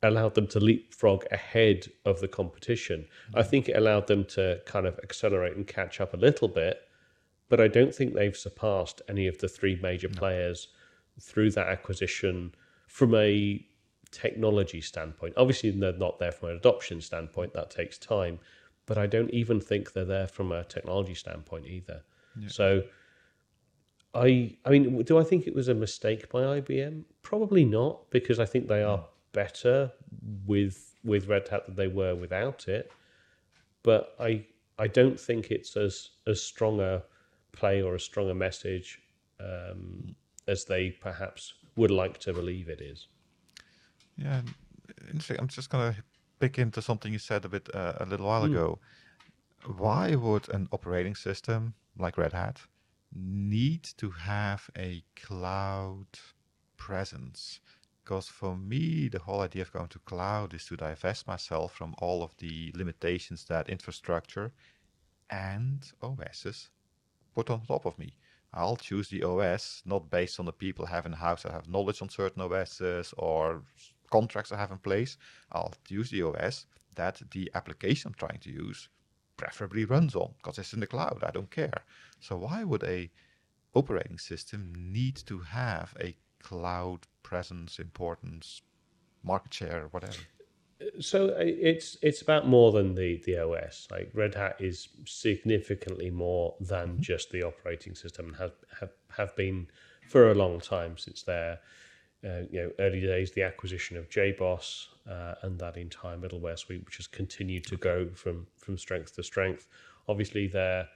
allowed 0.02 0.34
them 0.34 0.48
to 0.48 0.58
leapfrog 0.58 1.24
ahead 1.30 1.86
of 2.04 2.20
the 2.20 2.26
competition. 2.26 3.02
Mm-hmm. 3.02 3.38
I 3.38 3.42
think 3.44 3.68
it 3.68 3.76
allowed 3.76 4.08
them 4.08 4.24
to 4.26 4.60
kind 4.66 4.84
of 4.84 4.98
accelerate 5.04 5.56
and 5.56 5.64
catch 5.64 6.00
up 6.00 6.12
a 6.12 6.16
little 6.16 6.48
bit, 6.48 6.80
but 7.48 7.60
I 7.60 7.68
don't 7.68 7.94
think 7.94 8.14
they've 8.14 8.36
surpassed 8.36 9.00
any 9.08 9.28
of 9.28 9.38
the 9.38 9.48
three 9.48 9.78
major 9.80 10.08
no. 10.08 10.18
players 10.18 10.68
through 11.20 11.52
that 11.52 11.68
acquisition 11.68 12.52
from 12.88 13.14
a 13.14 13.64
technology 14.10 14.80
standpoint. 14.80 15.34
Obviously, 15.36 15.70
they're 15.70 15.92
not 15.92 16.18
there 16.18 16.32
from 16.32 16.50
an 16.50 16.56
adoption 16.56 17.00
standpoint, 17.00 17.52
that 17.52 17.70
takes 17.70 17.96
time, 17.96 18.40
but 18.86 18.98
I 18.98 19.06
don't 19.06 19.30
even 19.30 19.60
think 19.60 19.92
they're 19.92 20.04
there 20.04 20.26
from 20.26 20.52
a 20.52 20.64
technology 20.64 21.14
standpoint 21.14 21.66
either. 21.66 22.02
Yeah. 22.38 22.48
So 22.48 22.82
I 24.14 24.56
I 24.64 24.70
mean, 24.70 25.02
do 25.02 25.18
I 25.18 25.24
think 25.24 25.46
it 25.46 25.54
was 25.54 25.68
a 25.68 25.74
mistake 25.74 26.28
by 26.30 26.42
IBM? 26.60 27.04
Probably 27.22 27.64
not, 27.64 28.10
because 28.10 28.38
I 28.38 28.44
think 28.44 28.68
they 28.68 28.82
are 28.82 28.98
mm. 28.98 29.04
better 29.32 29.92
with 30.46 30.94
with 31.04 31.28
Red 31.28 31.48
Hat 31.48 31.66
than 31.66 31.76
they 31.76 31.88
were 31.88 32.14
without 32.14 32.68
it. 32.68 32.92
But 33.82 34.14
I 34.20 34.44
I 34.78 34.86
don't 34.88 35.18
think 35.18 35.50
it's 35.50 35.76
as 35.76 36.10
as 36.26 36.42
strong 36.42 36.80
a 36.80 37.02
play 37.52 37.82
or 37.82 37.94
a 37.94 38.00
stronger 38.00 38.34
message 38.34 39.00
um, 39.40 40.14
as 40.48 40.64
they 40.64 40.90
perhaps 40.90 41.54
would 41.76 41.90
like 41.90 42.18
to 42.18 42.32
believe 42.32 42.68
it 42.68 42.80
is. 42.80 43.08
Yeah, 44.16 44.42
interesting. 45.06 45.36
I'm 45.40 45.48
just 45.48 45.70
gonna 45.70 45.96
pick 46.42 46.58
into 46.58 46.82
something 46.82 47.12
you 47.12 47.20
said 47.20 47.44
a 47.44 47.48
bit 47.48 47.68
uh, 47.72 47.94
a 48.04 48.06
little 48.06 48.26
while 48.26 48.42
mm. 48.42 48.50
ago. 48.50 48.80
Why 49.82 50.16
would 50.16 50.48
an 50.48 50.66
operating 50.72 51.14
system 51.14 51.74
like 51.96 52.18
Red 52.18 52.32
Hat 52.32 52.58
need 53.14 53.84
to 53.98 54.10
have 54.10 54.68
a 54.76 55.04
cloud 55.14 56.10
presence? 56.76 57.60
Because 58.02 58.26
for 58.26 58.56
me, 58.56 59.08
the 59.08 59.20
whole 59.20 59.40
idea 59.40 59.62
of 59.62 59.72
going 59.72 59.92
to 59.94 60.00
cloud 60.00 60.52
is 60.52 60.64
to 60.66 60.76
divest 60.76 61.28
myself 61.28 61.72
from 61.78 61.94
all 61.98 62.24
of 62.24 62.36
the 62.38 62.72
limitations 62.74 63.44
that 63.44 63.70
infrastructure 63.70 64.50
and 65.30 65.92
OSs 66.02 66.70
put 67.36 67.50
on 67.50 67.60
top 67.60 67.86
of 67.86 67.96
me. 68.00 68.16
I'll 68.52 68.76
choose 68.88 69.08
the 69.08 69.22
OS 69.22 69.82
not 69.86 70.10
based 70.10 70.40
on 70.40 70.46
the 70.46 70.58
people 70.64 70.86
having 70.86 71.12
a 71.12 71.24
house 71.28 71.44
that 71.44 71.52
have 71.52 71.68
knowledge 71.68 72.02
on 72.02 72.08
certain 72.08 72.42
OSs 72.42 73.14
or 73.16 73.62
contracts 74.12 74.52
I 74.52 74.58
have 74.58 74.70
in 74.70 74.78
place, 74.78 75.16
I'll 75.50 75.74
use 75.88 76.10
the 76.10 76.22
OS 76.22 76.66
that 76.94 77.22
the 77.30 77.50
application 77.54 78.08
I'm 78.08 78.14
trying 78.14 78.40
to 78.40 78.50
use 78.50 78.88
preferably 79.36 79.84
runs 79.84 80.14
on 80.14 80.34
because 80.38 80.58
it's 80.58 80.72
in 80.72 80.80
the 80.80 80.86
cloud. 80.86 81.22
I 81.26 81.30
don't 81.30 81.50
care. 81.50 81.82
So 82.20 82.36
why 82.36 82.64
would 82.64 82.84
a 82.84 83.10
operating 83.74 84.18
system 84.18 84.72
need 84.76 85.16
to 85.26 85.38
have 85.40 85.94
a 86.00 86.14
cloud 86.40 87.00
presence, 87.22 87.78
importance, 87.78 88.62
market 89.22 89.54
share, 89.54 89.88
whatever? 89.90 90.22
So 91.00 91.34
it's 91.38 91.96
it's 92.02 92.22
about 92.22 92.48
more 92.48 92.72
than 92.72 92.94
the 92.94 93.22
the 93.24 93.38
OS. 93.38 93.88
Like 93.90 94.10
Red 94.14 94.34
Hat 94.34 94.56
is 94.60 94.88
significantly 95.06 96.10
more 96.10 96.56
than 96.60 96.88
mm-hmm. 96.88 97.00
just 97.00 97.30
the 97.30 97.44
operating 97.44 97.94
system 97.94 98.26
and 98.26 98.36
have 98.36 98.56
have 98.80 98.92
have 99.16 99.36
been 99.36 99.68
for 100.08 100.30
a 100.30 100.34
long 100.34 100.60
time 100.60 100.98
since 100.98 101.22
their 101.22 101.60
uh, 102.24 102.42
you 102.50 102.62
know, 102.62 102.70
early 102.78 103.00
days, 103.00 103.32
the 103.32 103.42
acquisition 103.42 103.96
of 103.96 104.08
JBoss 104.08 104.86
uh, 105.10 105.34
and 105.42 105.58
that 105.58 105.76
entire 105.76 106.16
middleware 106.16 106.58
suite, 106.58 106.84
which 106.84 106.96
has 106.98 107.06
continued 107.06 107.64
to 107.66 107.76
go 107.76 108.08
from 108.14 108.46
from 108.58 108.78
strength 108.78 109.16
to 109.16 109.22
strength. 109.22 109.66
Obviously, 110.08 110.46
their 110.46 110.88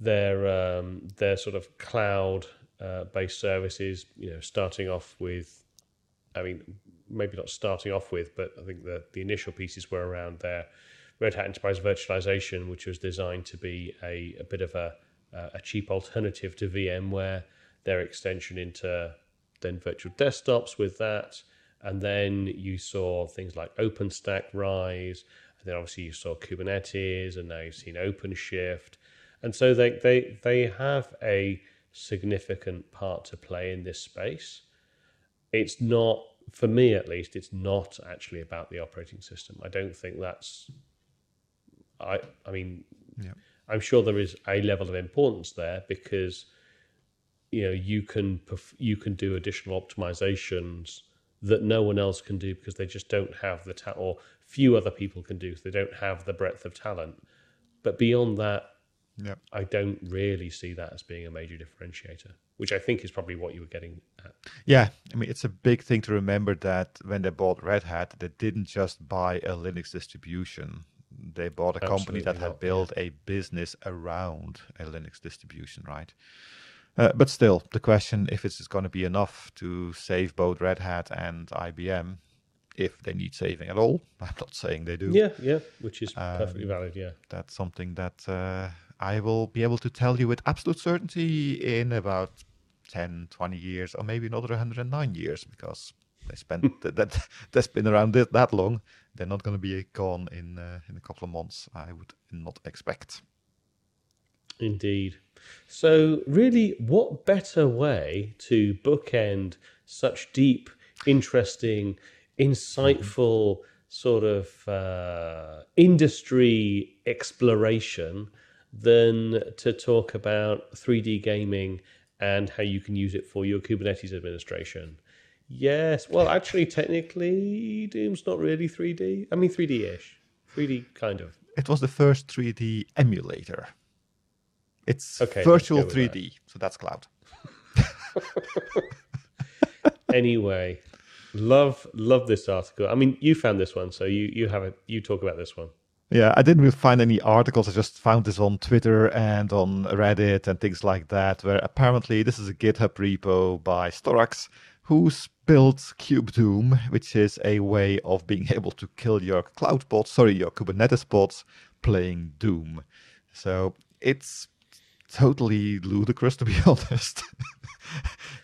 their 0.00 0.78
um, 0.78 1.02
their 1.16 1.36
sort 1.36 1.54
of 1.54 1.78
cloud 1.78 2.46
uh, 2.80 3.04
based 3.04 3.40
services, 3.40 4.06
you 4.18 4.30
know, 4.30 4.40
starting 4.40 4.88
off 4.88 5.14
with, 5.20 5.64
I 6.34 6.42
mean, 6.42 6.62
maybe 7.08 7.36
not 7.36 7.48
starting 7.48 7.92
off 7.92 8.10
with, 8.10 8.34
but 8.36 8.50
I 8.60 8.64
think 8.64 8.82
the 8.82 9.04
the 9.12 9.20
initial 9.20 9.52
pieces 9.52 9.90
were 9.90 10.06
around 10.06 10.40
their 10.40 10.66
Red 11.20 11.34
Hat 11.34 11.46
Enterprise 11.46 11.78
Virtualization, 11.78 12.68
which 12.68 12.86
was 12.86 12.98
designed 12.98 13.46
to 13.46 13.56
be 13.56 13.94
a, 14.02 14.34
a 14.40 14.44
bit 14.44 14.62
of 14.62 14.74
a 14.74 14.94
a 15.32 15.60
cheap 15.60 15.90
alternative 15.90 16.56
to 16.56 16.68
VMware. 16.68 17.44
Their 17.84 18.00
extension 18.00 18.58
into 18.58 19.14
then 19.60 19.78
virtual 19.78 20.12
desktops 20.12 20.78
with 20.78 20.98
that. 20.98 21.42
And 21.82 22.00
then 22.00 22.46
you 22.46 22.78
saw 22.78 23.26
things 23.26 23.54
like 23.56 23.74
OpenStack 23.76 24.44
rise. 24.52 25.24
And 25.58 25.66
then 25.66 25.76
obviously 25.76 26.04
you 26.04 26.12
saw 26.12 26.34
Kubernetes, 26.34 27.36
and 27.36 27.48
now 27.48 27.60
you've 27.60 27.74
seen 27.74 27.94
OpenShift, 27.94 28.94
and 29.42 29.54
so 29.54 29.74
they 29.74 29.90
they 29.90 30.38
they 30.42 30.66
have 30.66 31.14
a 31.22 31.60
significant 31.92 32.90
part 32.92 33.24
to 33.26 33.36
play 33.36 33.72
in 33.72 33.82
this 33.82 34.00
space. 34.00 34.62
It's 35.52 35.80
not 35.80 36.20
for 36.52 36.68
me 36.68 36.94
at 36.94 37.08
least. 37.08 37.36
It's 37.36 37.52
not 37.52 37.98
actually 38.08 38.40
about 38.40 38.70
the 38.70 38.78
operating 38.78 39.20
system. 39.20 39.58
I 39.62 39.68
don't 39.68 39.94
think 39.94 40.20
that's. 40.20 40.70
I 42.00 42.20
I 42.46 42.50
mean, 42.50 42.84
Yeah. 43.22 43.32
I'm 43.68 43.80
sure 43.80 44.02
there 44.02 44.18
is 44.18 44.36
a 44.46 44.62
level 44.62 44.88
of 44.88 44.94
importance 44.94 45.52
there 45.52 45.84
because 45.88 46.46
you 47.56 47.62
know 47.66 47.76
you 47.92 48.02
can 48.02 48.40
you 48.78 48.96
can 48.96 49.14
do 49.14 49.36
additional 49.36 49.80
optimizations 49.80 51.02
that 51.42 51.62
no 51.62 51.82
one 51.82 51.98
else 51.98 52.20
can 52.20 52.38
do 52.38 52.54
because 52.54 52.74
they 52.74 52.86
just 52.86 53.08
don't 53.08 53.34
have 53.36 53.64
the 53.64 53.74
ta- 53.74 53.92
or 54.04 54.16
few 54.40 54.76
other 54.76 54.90
people 54.90 55.22
can 55.22 55.38
do. 55.38 55.54
So 55.56 55.62
they 55.64 55.70
don't 55.70 55.94
have 55.94 56.24
the 56.24 56.32
breadth 56.32 56.64
of 56.64 56.72
talent. 56.74 57.14
But 57.82 57.98
beyond 57.98 58.38
that, 58.38 58.62
Yeah. 59.28 59.36
I 59.60 59.64
don't 59.64 59.98
really 60.02 60.50
see 60.50 60.72
that 60.74 60.92
as 60.92 61.02
being 61.02 61.26
a 61.26 61.30
major 61.30 61.56
differentiator, 61.64 62.32
which 62.60 62.72
I 62.72 62.78
think 62.78 63.04
is 63.04 63.10
probably 63.10 63.36
what 63.42 63.54
you 63.54 63.60
were 63.60 63.72
getting 63.76 64.00
at. 64.24 64.34
Yeah, 64.74 64.88
I 65.12 65.16
mean, 65.16 65.30
it's 65.30 65.44
a 65.44 65.48
big 65.48 65.82
thing 65.82 66.00
to 66.02 66.12
remember 66.12 66.54
that 66.70 66.88
when 67.10 67.22
they 67.22 67.30
bought 67.30 67.62
Red 67.62 67.84
Hat, 67.84 68.08
they 68.18 68.30
didn't 68.44 68.66
just 68.66 68.96
buy 69.08 69.32
a 69.36 69.54
Linux 69.64 69.92
distribution. 69.98 70.68
They 71.38 71.48
bought 71.48 71.76
a 71.76 71.80
company 71.80 72.20
that 72.20 72.36
Absolutely 72.36 72.42
had 72.42 72.52
not, 72.52 72.60
built 72.60 72.92
a 72.96 73.08
business 73.24 73.76
around 73.92 74.60
a 74.78 74.84
Linux 74.84 75.20
distribution, 75.20 75.84
right? 75.86 76.12
Uh, 76.98 77.12
but 77.14 77.28
still, 77.28 77.62
the 77.72 77.80
question 77.80 78.28
if 78.32 78.44
it's 78.44 78.66
going 78.66 78.84
to 78.84 78.88
be 78.90 79.04
enough 79.04 79.52
to 79.56 79.92
save 79.92 80.34
both 80.34 80.60
Red 80.60 80.78
Hat 80.78 81.10
and 81.10 81.48
IBM, 81.48 82.16
if 82.76 83.02
they 83.02 83.12
need 83.12 83.34
saving 83.34 83.68
at 83.68 83.76
all. 83.76 84.02
I'm 84.20 84.34
not 84.38 84.54
saying 84.54 84.84
they 84.84 84.96
do. 84.96 85.10
Yeah, 85.10 85.30
yeah, 85.40 85.58
which 85.80 86.02
is 86.02 86.12
perfectly 86.12 86.66
valid. 86.66 86.94
Yeah. 86.94 87.10
That's 87.28 87.54
something 87.54 87.94
that 87.94 88.28
uh, 88.28 88.70
I 89.00 89.20
will 89.20 89.46
be 89.46 89.62
able 89.62 89.78
to 89.78 89.90
tell 89.90 90.18
you 90.18 90.28
with 90.28 90.40
absolute 90.46 90.78
certainty 90.78 91.54
in 91.54 91.92
about 91.92 92.44
10, 92.90 93.28
20 93.30 93.56
years, 93.56 93.94
or 93.94 94.04
maybe 94.04 94.26
another 94.26 94.48
109 94.48 95.14
years, 95.14 95.44
because 95.44 95.92
they 96.28 96.36
spent 96.36 96.80
that, 96.82 96.96
that 96.96 97.28
that's 97.52 97.66
been 97.66 97.86
around 97.86 98.12
that, 98.14 98.32
that 98.32 98.52
long. 98.52 98.80
They're 99.14 99.26
not 99.26 99.42
going 99.42 99.56
to 99.56 99.60
be 99.60 99.84
gone 99.92 100.28
in 100.32 100.58
uh, 100.58 100.80
in 100.88 100.96
a 100.96 101.00
couple 101.00 101.24
of 101.24 101.30
months. 101.30 101.68
I 101.74 101.92
would 101.92 102.12
not 102.30 102.58
expect. 102.64 103.22
Indeed. 104.60 105.16
So, 105.68 106.22
really, 106.26 106.74
what 106.78 107.24
better 107.26 107.68
way 107.68 108.34
to 108.38 108.74
bookend 108.82 109.56
such 109.84 110.32
deep, 110.32 110.70
interesting, 111.06 111.98
insightful 112.38 113.58
sort 113.88 114.24
of 114.24 114.68
uh, 114.68 115.62
industry 115.76 116.96
exploration 117.06 118.28
than 118.72 119.42
to 119.56 119.72
talk 119.72 120.14
about 120.14 120.72
3D 120.72 121.22
gaming 121.22 121.80
and 122.20 122.50
how 122.50 122.62
you 122.62 122.80
can 122.80 122.96
use 122.96 123.14
it 123.14 123.26
for 123.26 123.44
your 123.44 123.60
Kubernetes 123.60 124.12
administration? 124.12 124.98
Yes. 125.48 126.08
Well, 126.08 126.28
actually, 126.28 126.66
technically, 126.66 127.86
Doom's 127.86 128.26
not 128.26 128.38
really 128.38 128.68
3D. 128.68 129.28
I 129.30 129.36
mean, 129.36 129.50
3D 129.50 129.94
ish. 129.94 130.20
3D 130.54 130.94
kind 130.94 131.20
of. 131.20 131.36
It 131.56 131.68
was 131.68 131.80
the 131.80 131.88
first 131.88 132.26
3D 132.28 132.86
emulator. 132.96 133.68
It's 134.86 135.20
Okay, 135.20 135.42
virtual 135.42 135.80
go 135.80 135.86
with 135.86 135.94
that. 135.94 136.12
3D, 136.12 136.32
so 136.46 136.58
that's 136.58 136.76
cloud. 136.76 137.06
anyway, 140.14 140.80
love 141.34 141.86
love 141.94 142.26
this 142.26 142.48
article. 142.48 142.88
I 142.88 142.94
mean, 142.94 143.16
you 143.20 143.34
found 143.34 143.60
this 143.60 143.74
one, 143.74 143.92
so 143.92 144.04
you 144.04 144.30
you 144.32 144.48
have 144.48 144.62
it. 144.62 144.78
You 144.86 145.00
talk 145.00 145.22
about 145.22 145.36
this 145.36 145.56
one. 145.56 145.68
Yeah, 146.10 146.32
I 146.36 146.42
didn't 146.42 146.62
really 146.62 146.70
find 146.70 147.00
any 147.00 147.20
articles. 147.20 147.68
I 147.68 147.72
just 147.72 147.98
found 147.98 148.26
this 148.26 148.38
on 148.38 148.58
Twitter 148.58 149.08
and 149.08 149.52
on 149.52 149.84
Reddit 149.86 150.46
and 150.46 150.60
things 150.60 150.84
like 150.84 151.08
that, 151.08 151.42
where 151.42 151.58
apparently 151.58 152.22
this 152.22 152.38
is 152.38 152.48
a 152.48 152.54
GitHub 152.54 152.94
repo 152.94 153.62
by 153.62 153.90
Storax, 153.90 154.48
who's 154.82 155.28
built 155.46 155.78
KubeDoom, 155.98 156.78
which 156.90 157.16
is 157.16 157.40
a 157.44 157.58
way 157.58 157.98
of 158.04 158.24
being 158.24 158.46
able 158.50 158.70
to 158.72 158.86
kill 158.96 159.20
your 159.20 159.42
cloud 159.42 159.88
bots, 159.88 160.12
sorry, 160.12 160.34
your 160.34 160.52
Kubernetes 160.52 161.08
bots 161.08 161.44
playing 161.82 162.34
Doom. 162.38 162.84
So 163.32 163.74
it's 164.00 164.46
totally 165.24 165.78
ludicrous, 165.80 166.36
to 166.36 166.44
be 166.44 166.56
honest. 166.66 167.22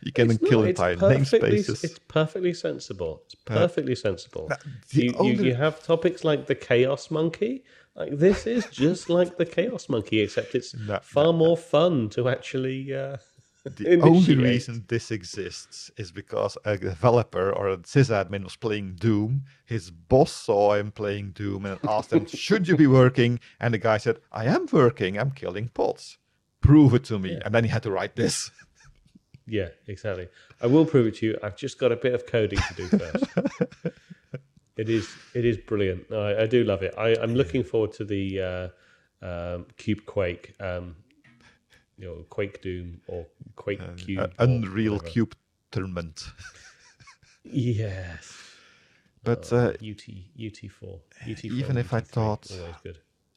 you 0.02 0.12
can 0.12 0.30
It's 0.30 0.38
kill 0.48 0.61
not- 0.61 0.68
entire 0.70 0.96
perfectly- 0.96 1.58
namespaces. 1.58 1.85
It's 1.85 1.98
perfectly 2.08 2.54
sensible. 2.54 3.22
It's 3.26 3.35
perfectly 3.44 3.94
sensible. 3.94 4.48
the 4.92 5.02
You, 5.04 5.11
you, 5.11 5.14
only- 5.18 5.46
you 5.48 5.54
have 5.54 5.82
topics 5.82 6.24
like 6.24 6.46
the 6.46 6.54
Chaos 6.54 7.11
Monkey. 7.11 7.64
Like 7.94 8.12
this 8.26 8.46
is 8.46 8.66
just 8.85 9.11
like 9.11 9.37
the 9.37 9.44
Chaos 9.46 9.88
Monkey, 9.88 10.20
except 10.20 10.54
it's 10.54 10.74
No, 10.74 10.98
far 11.02 11.32
more 11.32 11.56
fun 11.74 12.08
to 12.11 12.28
actually. 12.28 12.78
Uh, 12.94 13.16
The 13.64 14.00
only 14.12 14.37
reason 14.50 14.74
this 14.88 15.11
exists 15.18 15.90
is 16.02 16.11
because 16.11 16.52
a 16.64 16.74
developer 16.76 17.46
or 17.58 17.64
a 17.68 17.76
sysadmin 17.94 18.42
was 18.48 18.56
playing 18.56 18.96
Doom. 19.04 19.44
His 19.74 19.85
boss 20.12 20.32
saw 20.46 20.74
him 20.78 20.90
playing 20.90 21.26
Doom 21.40 21.66
and 21.66 21.78
asked 21.96 22.12
him, 22.12 22.26
Should 22.26 22.64
you 22.68 22.76
be 22.76 22.88
working? 22.88 23.38
And 23.61 23.72
the 23.74 23.78
guy 23.88 23.98
said, 23.98 24.16
I 24.40 24.44
am 24.56 24.66
working. 24.72 25.12
I'm 25.20 25.30
killing 25.42 25.68
pods. 25.68 26.18
Prove 26.62 26.94
it 26.94 27.05
to 27.05 27.18
me. 27.18 27.38
And 27.44 27.55
then 27.55 27.64
he 27.64 27.70
had 27.70 27.83
to 27.83 27.90
write 27.90 28.16
this. 28.16 28.51
Yeah, 29.44 29.68
exactly. 29.88 30.29
I 30.61 30.66
will 30.68 30.87
prove 30.87 31.09
it 31.09 31.16
to 31.16 31.27
you. 31.27 31.38
I've 31.42 31.57
just 31.57 31.77
got 31.77 31.90
a 31.90 31.96
bit 31.96 32.14
of 32.14 32.27
coding 32.27 32.61
to 32.61 32.75
do 32.75 32.87
first. 32.96 33.25
it 34.77 34.88
is 34.88 35.09
it 35.35 35.44
is 35.44 35.57
brilliant. 35.59 36.11
I, 36.12 36.42
I 36.42 36.46
do 36.46 36.62
love 36.62 36.83
it. 36.85 36.94
I, 36.96 37.16
I'm 37.20 37.35
looking 37.35 37.64
forward 37.64 37.92
to 37.94 38.05
the 38.05 38.40
uh, 38.40 39.27
um, 39.27 39.66
Cube 39.77 40.07
Quake, 40.07 40.55
um, 40.61 40.94
you 41.98 42.07
know, 42.07 42.25
Quake 42.31 42.62
Doom 42.62 43.01
or 43.09 43.27
Quake 43.57 43.81
Cube, 43.96 44.20
Uh, 44.20 44.29
Unreal 44.38 44.92
whatever. 44.94 45.11
Cube 45.11 45.35
tournament. 45.72 46.25
Yes, 47.42 48.33
But 49.25 49.53
uh, 49.53 49.72
UT 49.83 50.03
UT 50.38 50.70
four. 50.70 51.01
UT4 51.27 51.44
Even 51.44 51.77
if 51.79 51.92
I 51.92 51.98
thought-. 52.01 52.48